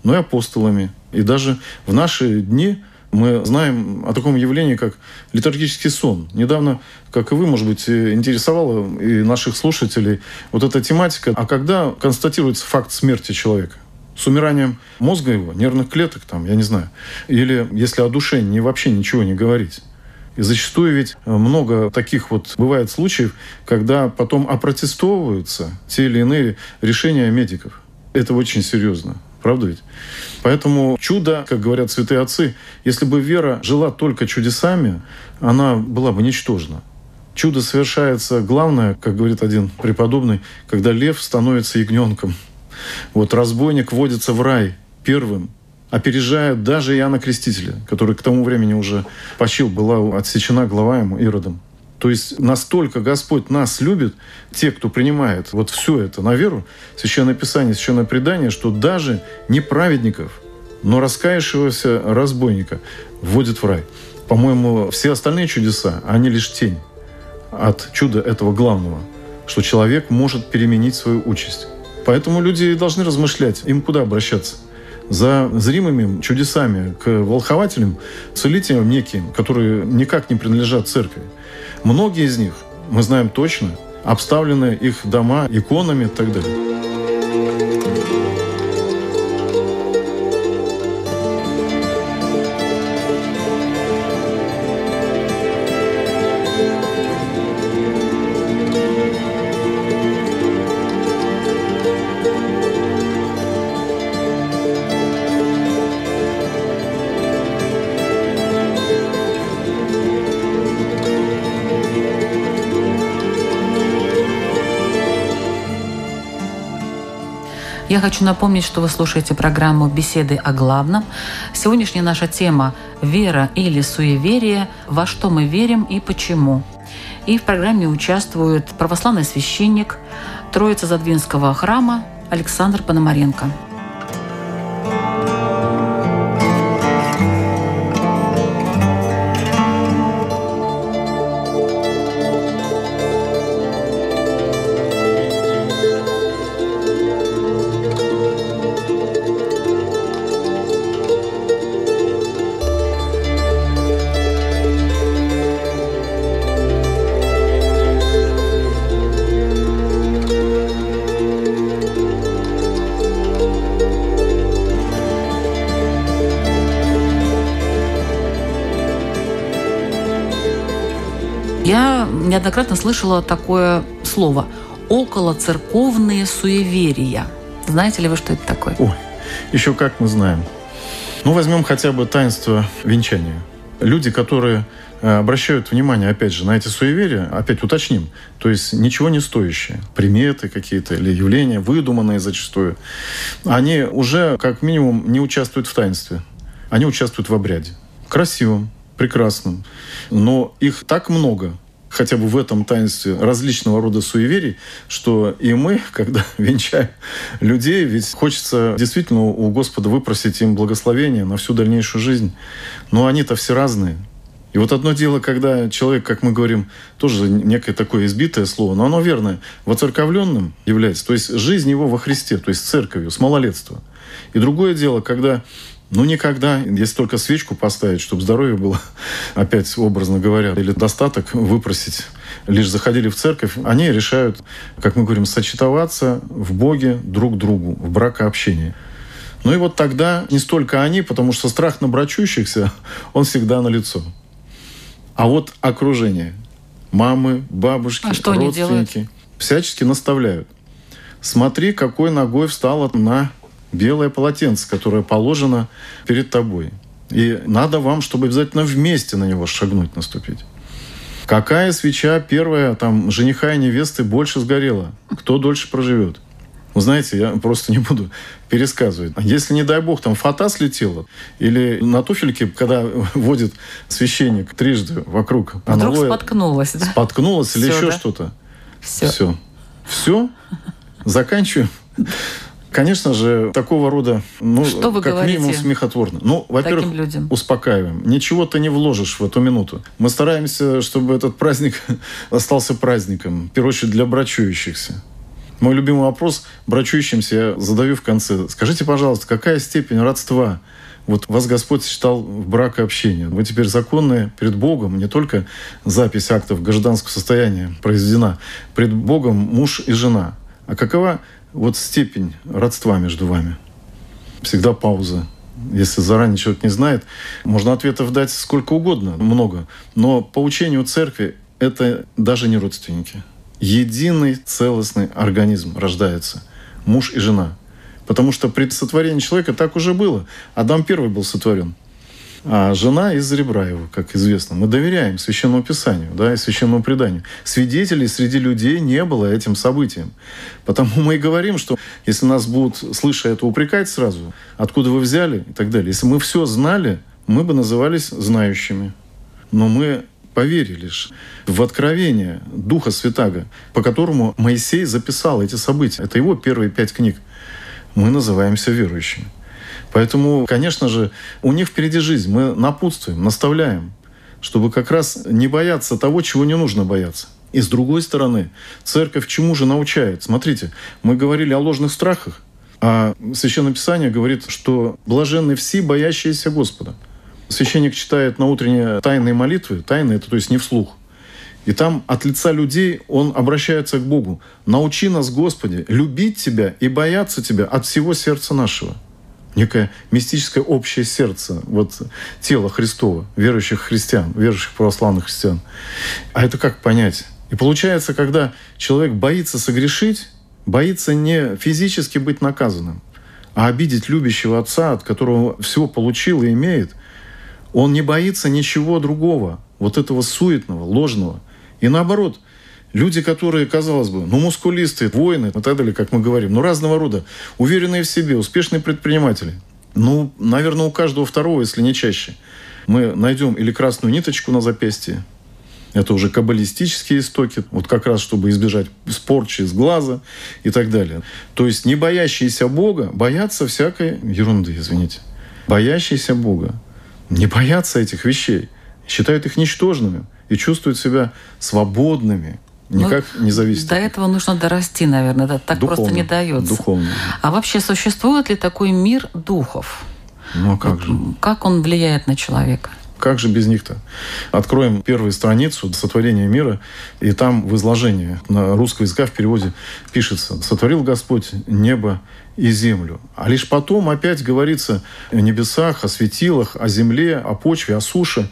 но 0.03 0.13
и 0.13 0.19
апостолами. 0.19 0.91
И 1.13 1.23
даже 1.23 1.57
в 1.87 1.93
наши 1.93 2.41
дни 2.41 2.83
мы 3.11 3.43
знаем 3.43 4.05
о 4.07 4.13
таком 4.13 4.35
явлении, 4.35 4.75
как 4.75 4.97
литургический 5.33 5.89
сон. 5.89 6.29
Недавно, 6.35 6.79
как 7.11 7.31
и 7.31 7.35
вы, 7.35 7.47
может 7.47 7.65
быть, 7.65 7.89
интересовала 7.89 8.85
и 8.99 9.23
наших 9.23 9.57
слушателей 9.57 10.19
вот 10.51 10.63
эта 10.63 10.79
тематика. 10.79 11.33
А 11.35 11.47
когда 11.47 11.91
констатируется 11.99 12.67
факт 12.67 12.91
смерти 12.91 13.31
человека? 13.31 13.77
С 14.19 14.27
умиранием 14.27 14.77
мозга 14.99 15.31
его, 15.31 15.53
нервных 15.53 15.87
клеток, 15.87 16.23
там, 16.25 16.45
я 16.45 16.55
не 16.55 16.63
знаю. 16.63 16.89
Или 17.29 17.65
если 17.71 18.01
о 18.01 18.09
душе 18.09 18.41
не, 18.41 18.59
вообще 18.59 18.91
ничего 18.91 19.23
не 19.23 19.33
говорить. 19.33 19.79
И 20.35 20.41
зачастую 20.41 20.93
ведь 20.93 21.15
много 21.25 21.89
таких 21.89 22.29
вот 22.29 22.53
бывает 22.57 22.91
случаев, 22.91 23.33
когда 23.65 24.09
потом 24.09 24.45
опротестовываются 24.49 25.71
те 25.87 26.07
или 26.07 26.19
иные 26.19 26.57
решения 26.81 27.31
медиков. 27.31 27.81
Это 28.11 28.33
очень 28.33 28.61
серьезно. 28.61 29.15
Правда 29.41 29.67
ведь? 29.67 29.83
Поэтому 30.43 30.97
чудо, 30.99 31.45
как 31.47 31.61
говорят 31.61 31.89
святые 31.89 32.19
отцы, 32.19 32.55
если 32.83 33.05
бы 33.05 33.21
вера 33.21 33.61
жила 33.63 33.89
только 33.89 34.27
чудесами, 34.27 35.01
она 35.39 35.77
была 35.77 36.11
бы 36.11 36.21
ничтожна. 36.23 36.81
Чудо 37.35 37.61
совершается, 37.61 38.41
главное, 38.41 38.95
как 38.95 39.15
говорит 39.15 39.43
один 39.43 39.69
преподобный, 39.69 40.41
когда 40.67 40.91
лев 40.91 41.21
становится 41.21 41.79
ягненком. 41.79 42.35
Вот 43.13 43.33
разбойник 43.33 43.91
вводится 43.91 44.33
в 44.33 44.41
рай 44.41 44.75
первым, 45.03 45.49
опережая 45.89 46.55
даже 46.55 46.97
Иоанна 46.97 47.19
Крестителя, 47.19 47.75
который 47.87 48.15
к 48.15 48.21
тому 48.21 48.43
времени 48.43 48.73
уже 48.73 49.05
почил, 49.37 49.69
была 49.69 50.17
отсечена 50.17 50.67
глава 50.67 50.99
ему 50.99 51.17
Иродом. 51.17 51.59
То 51.99 52.09
есть 52.09 52.39
настолько 52.39 53.01
Господь 53.01 53.49
нас 53.49 53.81
любит, 53.81 54.15
те, 54.51 54.71
кто 54.71 54.89
принимает 54.89 55.51
вот 55.51 55.69
все 55.69 55.99
это 55.99 56.21
на 56.21 56.33
веру, 56.33 56.65
Священное 56.95 57.33
Писание, 57.33 57.73
Священное 57.73 58.05
Предание, 58.05 58.51
что 58.51 58.71
даже 58.71 59.21
не 59.49 59.59
праведников, 59.59 60.41
но 60.81 61.01
раскаявшегося 61.01 62.01
разбойника 62.05 62.79
вводит 63.21 63.61
в 63.61 63.65
рай. 63.65 63.83
По-моему, 64.29 64.91
все 64.91 65.11
остальные 65.11 65.47
чудеса, 65.47 66.01
они 66.07 66.29
лишь 66.29 66.53
тень 66.53 66.77
от 67.51 67.89
чуда 67.91 68.19
этого 68.19 68.53
главного, 68.53 68.99
что 69.45 69.61
человек 69.61 70.09
может 70.09 70.51
переменить 70.51 70.95
свою 70.95 71.21
участь. 71.25 71.67
Поэтому 72.05 72.41
люди 72.41 72.73
должны 72.73 73.03
размышлять, 73.03 73.63
им 73.65 73.81
куда 73.81 74.01
обращаться 74.01 74.55
за 75.09 75.49
зримыми 75.53 76.21
чудесами 76.21 76.93
к 77.03 77.07
волхователям, 77.07 77.97
целителям 78.35 78.89
неким, 78.89 79.31
которые 79.31 79.85
никак 79.85 80.29
не 80.29 80.35
принадлежат 80.35 80.87
церкви. 80.87 81.23
Многие 81.83 82.25
из 82.25 82.37
них, 82.37 82.53
мы 82.91 83.01
знаем 83.01 83.29
точно, 83.29 83.71
обставлены 84.03 84.77
их 84.79 84.97
дома 85.03 85.47
иконами 85.49 86.05
и 86.05 86.07
так 86.07 86.31
далее. 86.31 87.78
Я 117.99 118.03
хочу 118.03 118.23
напомнить, 118.23 118.63
что 118.63 118.79
вы 118.79 118.87
слушаете 118.87 119.35
программу 119.35 119.87
«Беседы 119.87 120.37
о 120.37 120.53
главном». 120.53 121.03
Сегодняшняя 121.51 122.01
наша 122.01 122.29
тема 122.29 122.73
«Вера 123.01 123.49
или 123.55 123.81
суеверие. 123.81 124.69
Во 124.87 125.05
что 125.05 125.29
мы 125.29 125.43
верим 125.43 125.83
и 125.83 125.99
почему?». 125.99 126.63
И 127.25 127.37
в 127.37 127.41
программе 127.41 127.89
участвует 127.89 128.67
православный 128.67 129.25
священник 129.25 129.97
Троица 130.53 130.85
Задвинского 130.87 131.53
храма 131.53 132.05
Александр 132.29 132.83
Пономаренко. 132.83 133.47
Неоднократно 171.77 172.75
слышала 172.75 173.21
такое 173.21 173.83
слово 174.03 174.47
«околоцерковные 174.87 176.25
суеверия». 176.25 177.27
Знаете 177.67 178.01
ли 178.01 178.07
вы, 178.07 178.17
что 178.17 178.33
это 178.33 178.45
такое? 178.47 178.75
Ой, 178.79 178.93
еще 179.51 179.73
как 179.73 179.99
мы 179.99 180.07
знаем. 180.07 180.43
Ну, 181.25 181.33
возьмем 181.33 181.63
хотя 181.63 181.91
бы 181.91 182.05
таинство 182.05 182.65
венчания. 182.83 183.39
Люди, 183.79 184.09
которые 184.09 184.65
э, 185.01 185.17
обращают 185.17 185.71
внимание, 185.71 186.09
опять 186.09 186.33
же, 186.33 186.45
на 186.45 186.57
эти 186.57 186.67
суеверия, 186.67 187.25
опять 187.31 187.61
уточним, 187.61 188.09
то 188.39 188.49
есть 188.49 188.73
ничего 188.73 189.09
не 189.09 189.19
стоящие, 189.19 189.79
приметы 189.95 190.49
какие-то 190.49 190.95
или 190.95 191.11
явления, 191.11 191.59
выдуманные 191.59 192.19
зачастую, 192.19 192.77
они 193.45 193.83
уже 193.83 194.37
как 194.37 194.61
минимум 194.61 195.11
не 195.11 195.19
участвуют 195.19 195.67
в 195.67 195.73
таинстве, 195.73 196.21
они 196.69 196.85
участвуют 196.85 197.29
в 197.29 197.33
обряде. 197.33 197.71
Красивым, 198.07 198.69
прекрасным, 198.99 199.63
но 200.11 200.53
их 200.59 200.83
так 200.85 201.09
много, 201.09 201.53
хотя 201.87 202.17
бы 202.17 202.27
в 202.27 202.37
этом 202.37 202.65
таинстве 202.65 203.15
различного 203.17 203.81
рода 203.81 204.01
суеверий, 204.01 204.57
что 204.89 205.35
и 205.39 205.53
мы, 205.53 205.81
когда 205.91 206.23
венчаем 206.37 206.89
людей, 207.39 207.85
ведь 207.85 208.11
хочется 208.11 208.75
действительно 208.77 209.21
у 209.21 209.49
Господа 209.51 209.89
выпросить 209.89 210.41
им 210.41 210.53
благословение 210.53 211.23
на 211.23 211.37
всю 211.37 211.53
дальнейшую 211.53 212.01
жизнь. 212.01 212.33
Но 212.91 213.07
они-то 213.07 213.35
все 213.35 213.55
разные. 213.55 213.97
И 214.51 214.57
вот 214.57 214.73
одно 214.73 214.93
дело, 214.93 215.19
когда 215.19 215.69
человек, 215.69 216.05
как 216.05 216.21
мы 216.21 216.33
говорим, 216.33 216.69
тоже 216.97 217.29
некое 217.29 217.73
такое 217.73 218.05
избитое 218.07 218.45
слово, 218.45 218.75
но 218.75 218.85
оно 218.85 218.99
верное, 218.99 219.39
воцерковленным 219.65 220.53
является, 220.65 221.05
то 221.05 221.13
есть 221.13 221.29
жизнь 221.29 221.69
его 221.69 221.87
во 221.87 221.99
Христе, 221.99 222.37
то 222.37 222.49
есть 222.49 222.67
церковью, 222.67 223.11
с 223.11 223.19
малолетства. 223.19 223.81
И 224.33 224.39
другое 224.39 224.73
дело, 224.73 225.01
когда 225.01 225.43
ну, 225.91 226.05
никогда, 226.05 226.59
если 226.59 226.95
только 226.95 227.17
свечку 227.17 227.55
поставить, 227.55 228.01
чтобы 228.01 228.21
здоровье 228.21 228.55
было, 228.55 228.79
опять 229.35 229.75
образно 229.77 230.19
говоря, 230.19 230.53
или 230.53 230.71
достаток 230.71 231.33
выпросить, 231.33 232.05
лишь 232.45 232.69
заходили 232.69 233.09
в 233.09 233.15
церковь, 233.15 233.53
они 233.63 233.91
решают, 233.91 234.43
как 234.79 234.95
мы 234.95 235.03
говорим, 235.03 235.25
сочетоваться 235.25 236.21
в 236.29 236.53
Боге 236.53 236.99
друг 237.03 237.37
другу, 237.37 237.71
в 237.73 237.89
бракообщении. 237.89 238.75
Ну 239.43 239.53
и 239.53 239.57
вот 239.57 239.75
тогда 239.75 240.25
не 240.29 240.37
столько 240.37 240.83
они, 240.83 241.01
потому 241.01 241.31
что 241.31 241.49
страх 241.49 241.81
на 241.81 241.87
брачущихся, 241.87 242.71
он 243.13 243.23
всегда 243.23 243.61
на 243.61 243.69
лицо. 243.69 244.03
А 245.15 245.27
вот 245.27 245.53
окружение, 245.61 246.35
мамы, 246.91 247.43
бабушки, 247.49 248.07
а 248.11 248.13
что 248.13 248.33
родственники, 248.33 249.09
всячески 249.39 249.83
наставляют. 249.83 250.47
Смотри, 251.19 251.73
какой 251.73 252.11
ногой 252.11 252.47
встала 252.47 252.89
на 252.93 253.31
белое 253.71 254.09
полотенце, 254.09 254.69
которое 254.69 255.03
положено 255.03 255.67
перед 256.05 256.29
тобой. 256.29 256.71
И 257.09 257.41
надо 257.45 257.79
вам, 257.79 258.01
чтобы 258.01 258.27
обязательно 258.27 258.63
вместе 258.63 259.17
на 259.17 259.25
него 259.25 259.45
шагнуть, 259.45 259.95
наступить. 259.95 260.45
Какая 261.25 261.71
свеча 261.71 262.19
первая, 262.19 262.75
там, 262.75 263.11
жениха 263.11 263.53
и 263.53 263.57
невесты 263.57 264.03
больше 264.03 264.39
сгорела? 264.39 264.91
Кто 265.09 265.37
дольше 265.37 265.69
проживет? 265.69 266.19
Вы 266.73 266.81
знаете, 266.81 267.17
я 267.17 267.31
просто 267.31 267.71
не 267.71 267.79
буду 267.79 268.09
пересказывать. 268.47 269.13
Если, 269.19 269.53
не 269.53 269.63
дай 269.63 269.81
бог, 269.81 270.01
там 270.01 270.15
фата 270.15 270.49
слетела, 270.49 271.05
или 271.39 271.79
на 271.81 272.03
туфельке, 272.03 272.47
когда 272.47 272.83
водит 273.13 273.53
священник 273.87 274.53
трижды 274.53 275.03
вокруг, 275.05 275.55
Вдруг 275.55 275.69
аналоя, 275.69 276.07
споткнулась, 276.07 276.73
да? 276.73 276.85
Споткнулась 276.85 277.55
или 277.55 277.67
еще 277.67 277.87
да? 277.87 277.91
что-то. 277.91 278.31
Все. 278.81 279.09
Все. 279.09 279.37
Все? 279.85 280.29
Заканчиваем? 281.05 281.69
Конечно 282.71 283.13
же, 283.13 283.51
такого 283.53 283.89
рода, 283.89 284.21
ну, 284.39 284.63
Что 284.63 284.91
вы 284.91 285.01
как 285.01 285.13
говорите 285.13 285.39
минимум 285.39 285.55
смехотворно. 285.55 286.19
Ну, 286.21 286.45
во-первых, 286.49 286.93
людям? 286.93 287.27
успокаиваем. 287.31 288.03
Ничего 288.05 288.45
ты 288.45 288.59
не 288.59 288.69
вложишь 288.69 289.19
в 289.19 289.25
эту 289.25 289.39
минуту. 289.39 289.81
Мы 289.97 290.09
стараемся, 290.09 290.81
чтобы 290.81 291.15
этот 291.15 291.37
праздник 291.37 291.81
остался 292.29 292.75
праздником, 292.75 293.47
в 293.47 293.51
первую 293.51 293.69
очередь 293.69 293.91
для 293.91 294.05
брачующихся. 294.05 295.01
Мой 295.59 295.73
любимый 295.73 296.03
вопрос 296.03 296.45
брачующимся 296.67 297.35
я 297.35 297.59
задаю 297.59 297.95
в 297.95 298.01
конце. 298.01 298.47
Скажите, 298.47 298.85
пожалуйста, 298.85 299.27
какая 299.27 299.59
степень 299.59 299.99
родства 299.99 300.61
вот 301.09 301.27
вас 301.27 301.47
Господь 301.47 301.83
считал 301.83 302.21
в 302.21 302.47
брак 302.47 302.77
и 302.77 302.83
общение. 302.83 303.29
Вы 303.29 303.43
теперь 303.43 303.65
законные 303.65 304.31
перед 304.39 304.55
Богом, 304.55 304.99
не 304.99 305.07
только 305.07 305.47
запись 305.83 306.29
актов 306.29 306.61
гражданского 306.61 307.09
состояния 307.09 307.73
произведена, 307.81 308.37
пред 308.75 308.93
Богом 308.93 309.35
муж 309.35 309.81
и 309.87 309.91
жена. 309.91 310.35
А 310.67 310.75
какова 310.75 311.19
вот 311.53 311.77
степень 311.77 312.35
родства 312.45 312.99
между 312.99 313.27
вами? 313.27 313.57
Всегда 314.41 314.73
пауза. 314.73 315.25
Если 315.73 316.01
заранее 316.01 316.37
человек 316.37 316.63
не 316.63 316.69
знает, 316.69 317.03
можно 317.43 317.73
ответов 317.73 318.13
дать 318.13 318.31
сколько 318.31 318.73
угодно, 318.73 319.17
много. 319.17 319.67
Но 319.95 320.21
по 320.21 320.41
учению 320.41 320.85
церкви 320.85 321.35
это 321.59 322.05
даже 322.15 322.47
не 322.47 322.57
родственники. 322.57 323.23
Единый 323.59 324.35
целостный 324.35 325.07
организм 325.07 325.77
рождается. 325.77 326.43
Муж 326.85 327.11
и 327.13 327.19
жена. 327.19 327.57
Потому 328.07 328.31
что 328.31 328.49
при 328.49 328.69
сотворении 328.69 329.19
человека 329.19 329.53
так 329.53 329.75
уже 329.75 329.93
было. 329.93 330.25
Адам 330.55 330.83
первый 330.83 331.09
был 331.09 331.23
сотворен. 331.23 331.75
А 332.45 332.73
жена 332.73 333.13
из 333.13 333.31
ребра 333.33 333.67
его, 333.67 333.87
как 333.93 334.15
известно. 334.15 334.55
Мы 334.55 334.67
доверяем 334.67 335.17
Священному 335.17 335.61
Писанию 335.63 336.11
да, 336.13 336.33
и 336.33 336.37
Священному 336.37 336.81
преданию. 336.81 337.23
Свидетелей 337.43 338.07
среди 338.07 338.39
людей 338.39 338.79
не 338.79 339.03
было 339.03 339.25
этим 339.31 339.55
событием. 339.55 340.11
Потому 340.65 341.01
мы 341.01 341.15
и 341.15 341.17
говорим, 341.17 341.57
что 341.57 341.77
если 342.05 342.25
нас 342.25 342.47
будут, 342.47 342.95
слыша 342.95 343.29
это, 343.29 343.45
упрекать 343.45 343.89
сразу, 343.89 344.33
откуда 344.57 344.89
вы 344.89 344.99
взяли 344.99 345.43
и 345.49 345.53
так 345.53 345.69
далее. 345.69 345.89
Если 345.89 346.05
мы 346.05 346.19
все 346.19 346.45
знали, 346.45 346.99
мы 347.27 347.43
бы 347.43 347.53
назывались 347.53 348.07
знающими. 348.07 348.93
Но 349.51 349.67
мы 349.67 350.05
поверили 350.33 350.81
лишь 350.81 351.09
в 351.45 351.61
откровение 351.61 352.41
Духа 352.53 352.91
Святаго, 352.91 353.45
по 353.73 353.83
которому 353.83 354.33
Моисей 354.37 354.85
записал 354.85 355.41
эти 355.41 355.55
события. 355.55 356.03
Это 356.03 356.17
его 356.17 356.35
первые 356.35 356.69
пять 356.69 356.93
книг 356.93 357.17
мы 357.95 358.09
называемся 358.09 358.71
верующими. 358.71 359.25
Поэтому, 359.91 360.45
конечно 360.47 360.87
же, 360.87 361.11
у 361.41 361.51
них 361.51 361.67
впереди 361.67 361.99
жизнь. 361.99 362.31
Мы 362.31 362.53
напутствуем, 362.53 363.23
наставляем, 363.23 363.91
чтобы 364.41 364.71
как 364.71 364.91
раз 364.91 365.23
не 365.25 365.47
бояться 365.47 365.97
того, 365.97 366.21
чего 366.21 366.45
не 366.45 366.55
нужно 366.55 366.85
бояться. 366.85 367.27
И 367.51 367.61
с 367.61 367.67
другой 367.67 368.01
стороны, 368.01 368.51
церковь 368.83 369.27
чему 369.27 369.55
же 369.55 369.65
научает? 369.65 370.23
Смотрите, 370.23 370.71
мы 371.01 371.15
говорили 371.15 371.53
о 371.53 371.59
ложных 371.59 371.91
страхах, 371.91 372.41
а 372.81 373.15
Священное 373.33 373.73
Писание 373.73 374.11
говорит, 374.11 374.45
что 374.47 374.97
блаженны 375.05 375.55
все, 375.55 375.81
боящиеся 375.81 376.51
Господа. 376.51 376.95
Священник 377.47 377.95
читает 377.95 378.37
на 378.37 378.45
утренние 378.45 379.01
тайные 379.01 379.33
молитвы, 379.33 379.81
тайные, 379.81 380.17
это 380.17 380.29
то 380.29 380.35
есть 380.35 380.51
не 380.51 380.57
вслух, 380.59 380.95
и 381.65 381.71
там 381.73 382.03
от 382.07 382.25
лица 382.25 382.51
людей 382.51 383.01
он 383.07 383.33
обращается 383.35 383.99
к 383.99 384.03
Богу. 384.03 384.41
«Научи 384.65 385.09
нас, 385.09 385.29
Господи, 385.29 385.85
любить 385.87 386.37
Тебя 386.37 386.75
и 386.79 386.87
бояться 386.87 387.43
Тебя 387.43 387.65
от 387.65 387.85
всего 387.85 388.13
сердца 388.13 388.53
нашего». 388.53 388.95
Некое 389.55 389.91
мистическое 390.11 390.63
общее 390.63 391.05
сердце, 391.05 391.61
вот 391.65 392.01
тело 392.39 392.69
Христова, 392.69 393.25
верующих 393.35 393.81
христиан, 393.81 394.31
верующих 394.35 394.71
православных 394.73 395.25
христиан. 395.25 395.59
А 396.33 396.45
это 396.45 396.57
как 396.57 396.81
понять? 396.81 397.25
И 397.49 397.55
получается, 397.55 398.13
когда 398.13 398.53
человек 398.77 399.13
боится 399.13 399.57
согрешить, 399.57 400.29
боится 400.65 401.15
не 401.15 401.55
физически 401.55 402.19
быть 402.19 402.41
наказанным, 402.41 403.01
а 403.55 403.67
обидеть 403.67 404.07
любящего 404.07 404.59
отца, 404.59 404.93
от 404.93 405.03
которого 405.03 405.59
все 405.61 405.87
получил 405.87 406.43
и 406.43 406.51
имеет, 406.51 406.95
он 407.73 407.91
не 407.91 408.01
боится 408.01 408.49
ничего 408.49 408.99
другого, 408.99 409.59
вот 409.79 409.97
этого 409.97 410.21
суетного, 410.21 410.83
ложного– 410.83 411.41
и 411.81 411.87
наоборот, 411.87 412.39
люди, 412.93 413.21
которые, 413.21 413.65
казалось 413.65 414.09
бы, 414.09 414.25
ну, 414.25 414.39
мускулисты, 414.39 415.09
воины 415.09 415.47
и 415.47 415.51
так 415.51 415.75
далее, 415.75 415.93
как 415.93 416.11
мы 416.11 416.19
говорим, 416.19 416.53
ну, 416.53 416.61
разного 416.61 416.99
рода, 416.99 417.23
уверенные 417.57 418.03
в 418.03 418.07
себе, 418.07 418.37
успешные 418.37 418.81
предприниматели. 418.81 419.53
Ну, 419.95 420.31
наверное, 420.39 420.85
у 420.85 420.91
каждого 420.91 421.25
второго, 421.25 421.61
если 421.61 421.81
не 421.81 421.93
чаще, 421.93 422.35
мы 422.87 423.15
найдем 423.15 423.53
или 423.53 423.71
красную 423.71 424.11
ниточку 424.11 424.51
на 424.51 424.61
запястье, 424.61 425.23
это 425.93 426.13
уже 426.13 426.29
каббалистические 426.29 427.19
истоки, 427.19 427.63
вот 427.71 427.87
как 427.87 428.05
раз 428.05 428.21
чтобы 428.21 428.51
избежать 428.51 428.87
спорчи 429.07 429.63
из 429.63 429.73
глаза 429.73 430.21
и 430.63 430.69
так 430.69 430.91
далее. 430.91 431.21
То 431.55 431.65
есть 431.65 431.85
не 431.85 431.95
боящиеся 431.95 432.67
Бога 432.67 433.09
боятся 433.11 433.65
всякой 433.65 434.19
ерунды, 434.21 434.75
извините. 434.75 435.19
Боящиеся 435.67 436.35
Бога 436.35 436.75
не 437.31 437.47
боятся 437.47 437.99
этих 437.99 438.25
вещей, 438.25 438.69
считают 439.07 439.45
их 439.45 439.57
ничтожными– 439.57 440.25
и 440.49 440.57
чувствуют 440.57 440.97
себя 440.97 441.31
свободными, 441.59 442.59
никак 442.89 443.25
ну, 443.35 443.45
не 443.45 443.51
зависит. 443.51 443.87
До 443.87 443.95
этого 443.95 444.27
нужно 444.27 444.55
дорасти, 444.55 445.05
наверное, 445.05 445.45
это 445.45 445.59
так 445.59 445.79
духовно, 445.79 446.03
просто 446.03 446.15
не 446.15 446.23
дается. 446.23 446.69
Духовно. 446.69 447.07
А 447.41 447.51
вообще 447.51 447.79
существует 447.79 448.49
ли 448.49 448.55
такой 448.55 448.91
мир 448.91 449.29
духов? 449.33 450.03
Ну 450.55 450.73
а 450.73 450.77
как 450.77 451.01
же? 451.01 451.15
Как 451.39 451.65
он 451.65 451.81
влияет 451.81 452.27
на 452.27 452.35
человека? 452.35 452.89
Как 453.19 453.37
же 453.37 453.49
без 453.49 453.67
них-то? 453.67 453.97
Откроем 454.51 455.01
первую 455.01 455.33
страницу 455.33 455.91
сотворения 455.93 456.47
мира, 456.47 456.79
и 457.19 457.33
там 457.33 457.67
в 457.67 457.75
изложении 457.75 458.39
на 458.47 458.77
русском 458.77 459.03
языка 459.03 459.25
в 459.25 459.31
переводе 459.31 459.73
пишется 460.13 460.61
«Сотворил 460.63 461.03
Господь 461.03 461.51
небо 461.67 462.21
и 462.55 462.71
землю». 462.71 463.19
А 463.35 463.49
лишь 463.49 463.67
потом 463.67 464.07
опять 464.07 464.41
говорится 464.41 465.03
о 465.31 465.35
небесах, 465.35 466.05
о 466.05 466.07
светилах, 466.07 466.77
о 466.79 466.87
земле, 466.87 467.37
о 467.37 467.55
почве, 467.55 467.97
о 467.97 468.01
суше. 468.01 468.49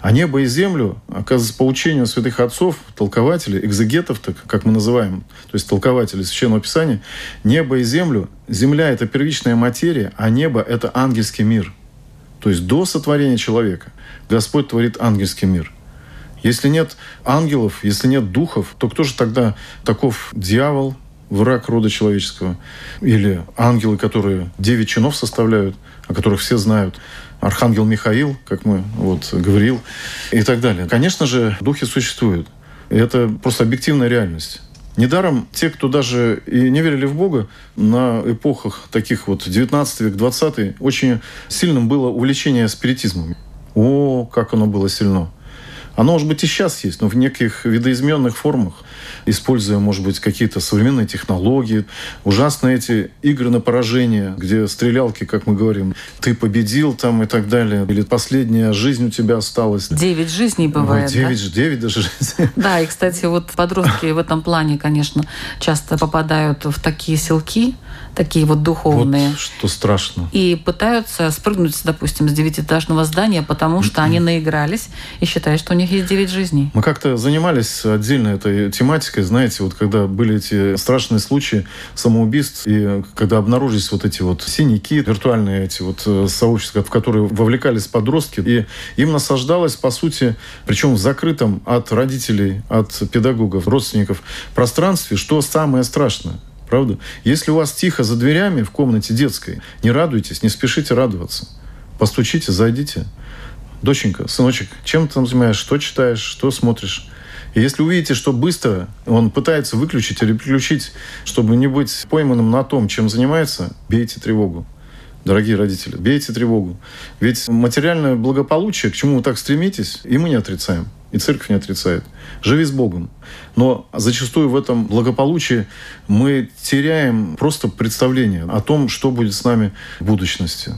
А 0.00 0.12
небо 0.12 0.40
и 0.40 0.46
землю, 0.46 1.00
оказывается, 1.08 1.58
по 1.58 1.66
учению 1.66 2.06
святых 2.06 2.38
отцов, 2.38 2.76
толкователей, 2.94 3.64
экзегетов, 3.64 4.20
так, 4.20 4.36
как 4.46 4.64
мы 4.64 4.70
называем, 4.70 5.24
то 5.46 5.54
есть 5.54 5.68
толкователей 5.68 6.24
Священного 6.24 6.60
Писания, 6.60 7.02
небо 7.42 7.78
и 7.78 7.82
землю, 7.82 8.28
земля– 8.46 8.88
это 8.90 9.08
первичная 9.08 9.56
материя, 9.56 10.12
а 10.16 10.30
небо– 10.30 10.60
это 10.68 10.92
ангельский 10.94 11.44
мир. 11.44 11.72
То 12.40 12.50
есть 12.50 12.66
до 12.66 12.84
сотворения 12.84 13.36
человека 13.36 13.90
Господь 14.30 14.68
творит 14.68 14.96
ангельский 15.00 15.48
мир. 15.48 15.72
Если 16.44 16.68
нет 16.68 16.96
ангелов, 17.24 17.82
если 17.82 18.06
нет 18.06 18.30
духов, 18.30 18.76
то 18.78 18.88
кто 18.88 19.02
же 19.02 19.14
тогда 19.14 19.56
таков 19.84 20.30
дьявол, 20.32 20.96
враг 21.30 21.68
рода 21.68 21.90
человеческого? 21.90 22.56
Или 23.00 23.42
ангелы, 23.56 23.98
которые 23.98 24.48
девять 24.58 24.88
чинов 24.88 25.16
составляют, 25.16 25.74
о 26.06 26.14
которых 26.14 26.40
все 26.40 26.56
знают? 26.56 27.00
Архангел 27.40 27.84
Михаил, 27.84 28.36
как 28.44 28.64
мы 28.64 28.82
вот 28.96 29.32
говорил, 29.32 29.80
и 30.32 30.42
так 30.42 30.60
далее. 30.60 30.86
Конечно 30.88 31.26
же, 31.26 31.56
духи 31.60 31.84
существуют. 31.84 32.48
И 32.90 32.96
это 32.96 33.28
просто 33.42 33.64
объективная 33.64 34.08
реальность. 34.08 34.60
Недаром 34.96 35.46
те, 35.52 35.70
кто 35.70 35.86
даже 35.86 36.42
и 36.46 36.70
не 36.70 36.80
верили 36.80 37.06
в 37.06 37.14
Бога, 37.14 37.46
на 37.76 38.20
эпохах 38.26 38.88
таких 38.90 39.28
вот 39.28 39.48
19 39.48 40.00
век, 40.00 40.16
20 40.16 40.80
очень 40.80 41.20
сильным 41.46 41.88
было 41.88 42.08
увлечение 42.08 42.66
спиритизмом. 42.66 43.36
О, 43.76 44.26
как 44.26 44.54
оно 44.54 44.66
было 44.66 44.88
сильно. 44.88 45.30
Оно, 45.98 46.12
может 46.12 46.28
быть, 46.28 46.44
и 46.44 46.46
сейчас 46.46 46.84
есть, 46.84 47.00
но 47.00 47.08
в 47.08 47.16
неких 47.16 47.64
видоизмененных 47.64 48.36
формах, 48.36 48.74
используя, 49.26 49.80
может 49.80 50.04
быть, 50.04 50.20
какие-то 50.20 50.60
современные 50.60 51.08
технологии. 51.08 51.86
Ужасные 52.22 52.76
эти 52.76 53.10
игры 53.22 53.50
на 53.50 53.60
поражение, 53.60 54.32
где 54.38 54.68
стрелялки, 54.68 55.24
как 55.24 55.48
мы 55.48 55.56
говорим, 55.56 55.96
ты 56.20 56.36
победил 56.36 56.94
там 56.94 57.24
и 57.24 57.26
так 57.26 57.48
далее, 57.48 57.84
или 57.88 58.02
последняя 58.02 58.72
жизнь 58.72 59.08
у 59.08 59.10
тебя 59.10 59.38
осталась. 59.38 59.88
Девять 59.88 60.30
жизней 60.30 60.68
бывает, 60.68 61.10
Девять, 61.10 61.44
да? 61.46 61.52
девять 61.52 61.80
даже 61.80 62.02
жизней. 62.02 62.48
Да, 62.54 62.78
и, 62.78 62.86
кстати, 62.86 63.24
вот 63.24 63.50
подростки 63.50 64.06
в 64.06 64.18
этом 64.18 64.42
плане, 64.42 64.78
конечно, 64.78 65.24
часто 65.58 65.98
попадают 65.98 66.64
в 66.64 66.80
такие 66.80 67.18
селки, 67.18 67.74
такие 68.18 68.44
вот 68.44 68.64
духовные. 68.64 69.28
Вот 69.30 69.38
что 69.38 69.68
страшно. 69.68 70.28
И 70.32 70.60
пытаются 70.62 71.30
спрыгнуть, 71.30 71.80
допустим, 71.84 72.28
с 72.28 72.32
девятиэтажного 72.32 73.04
здания, 73.04 73.44
потому 73.44 73.84
что 73.84 74.02
они 74.02 74.18
наигрались 74.18 74.88
и 75.20 75.24
считают, 75.24 75.60
что 75.60 75.72
у 75.72 75.76
них 75.76 75.92
есть 75.92 76.08
девять 76.08 76.28
жизней. 76.28 76.72
Мы 76.74 76.82
как-то 76.82 77.16
занимались 77.16 77.84
отдельно 77.84 78.28
этой 78.28 78.72
тематикой, 78.72 79.22
знаете, 79.22 79.62
вот 79.62 79.74
когда 79.74 80.08
были 80.08 80.36
эти 80.38 80.74
страшные 80.74 81.20
случаи 81.20 81.64
самоубийств, 81.94 82.66
и 82.66 83.04
когда 83.14 83.38
обнаружились 83.38 83.92
вот 83.92 84.04
эти 84.04 84.22
вот 84.22 84.42
синяки, 84.42 84.96
виртуальные 84.96 85.66
эти 85.66 85.82
вот 85.82 86.02
э, 86.06 86.26
сообщества, 86.28 86.82
в 86.82 86.90
которые 86.90 87.24
вовлекались 87.28 87.86
подростки, 87.86 88.40
и 88.40 88.66
им 89.00 89.12
насаждалось, 89.12 89.76
по 89.76 89.92
сути, 89.92 90.34
причем 90.66 90.94
в 90.94 90.98
закрытом 90.98 91.62
от 91.64 91.92
родителей, 91.92 92.62
от 92.68 93.00
педагогов, 93.12 93.68
родственников 93.68 94.22
пространстве, 94.56 95.16
что 95.16 95.40
самое 95.40 95.84
страшное– 95.84 96.40
Правда? 96.68 96.98
Если 97.24 97.50
у 97.50 97.54
вас 97.54 97.72
тихо 97.72 98.04
за 98.04 98.16
дверями 98.16 98.62
в 98.62 98.70
комнате 98.70 99.14
детской, 99.14 99.60
не 99.82 99.90
радуйтесь, 99.90 100.42
не 100.42 100.48
спешите 100.48 100.94
радоваться. 100.94 101.48
Постучите, 101.98 102.52
зайдите. 102.52 103.04
Доченька, 103.82 104.28
сыночек, 104.28 104.68
чем 104.84 105.08
ты 105.08 105.14
там 105.14 105.26
занимаешься? 105.26 105.62
Что 105.62 105.78
читаешь? 105.78 106.20
Что 106.20 106.50
смотришь? 106.50 107.08
И 107.54 107.60
если 107.60 107.82
увидите, 107.82 108.14
что 108.14 108.32
быстро 108.32 108.88
он 109.06 109.30
пытается 109.30 109.76
выключить 109.76 110.22
или 110.22 110.32
переключить, 110.32 110.92
чтобы 111.24 111.56
не 111.56 111.66
быть 111.66 112.06
пойманным 112.10 112.50
на 112.50 112.64
том, 112.64 112.88
чем 112.88 113.08
занимается, 113.08 113.74
бейте 113.88 114.20
тревогу. 114.20 114.66
Дорогие 115.24 115.56
родители, 115.56 115.96
бейте 115.96 116.32
тревогу. 116.32 116.78
Ведь 117.20 117.48
материальное 117.48 118.14
благополучие, 118.14 118.92
к 118.92 118.94
чему 118.94 119.16
вы 119.16 119.22
так 119.22 119.38
стремитесь, 119.38 120.00
и 120.04 120.18
мы 120.18 120.28
не 120.28 120.36
отрицаем. 120.36 120.88
И 121.10 121.18
церковь 121.18 121.48
не 121.48 121.56
отрицает. 121.56 122.04
Живи 122.42 122.64
с 122.64 122.70
Богом. 122.70 123.08
Но 123.56 123.88
зачастую 123.94 124.50
в 124.50 124.56
этом 124.56 124.86
благополучии 124.86 125.66
мы 126.06 126.50
теряем 126.62 127.36
просто 127.36 127.68
представление 127.68 128.44
о 128.44 128.60
том, 128.60 128.88
что 128.88 129.10
будет 129.10 129.34
с 129.34 129.44
нами 129.44 129.72
в 130.00 130.04
будущности. 130.04 130.74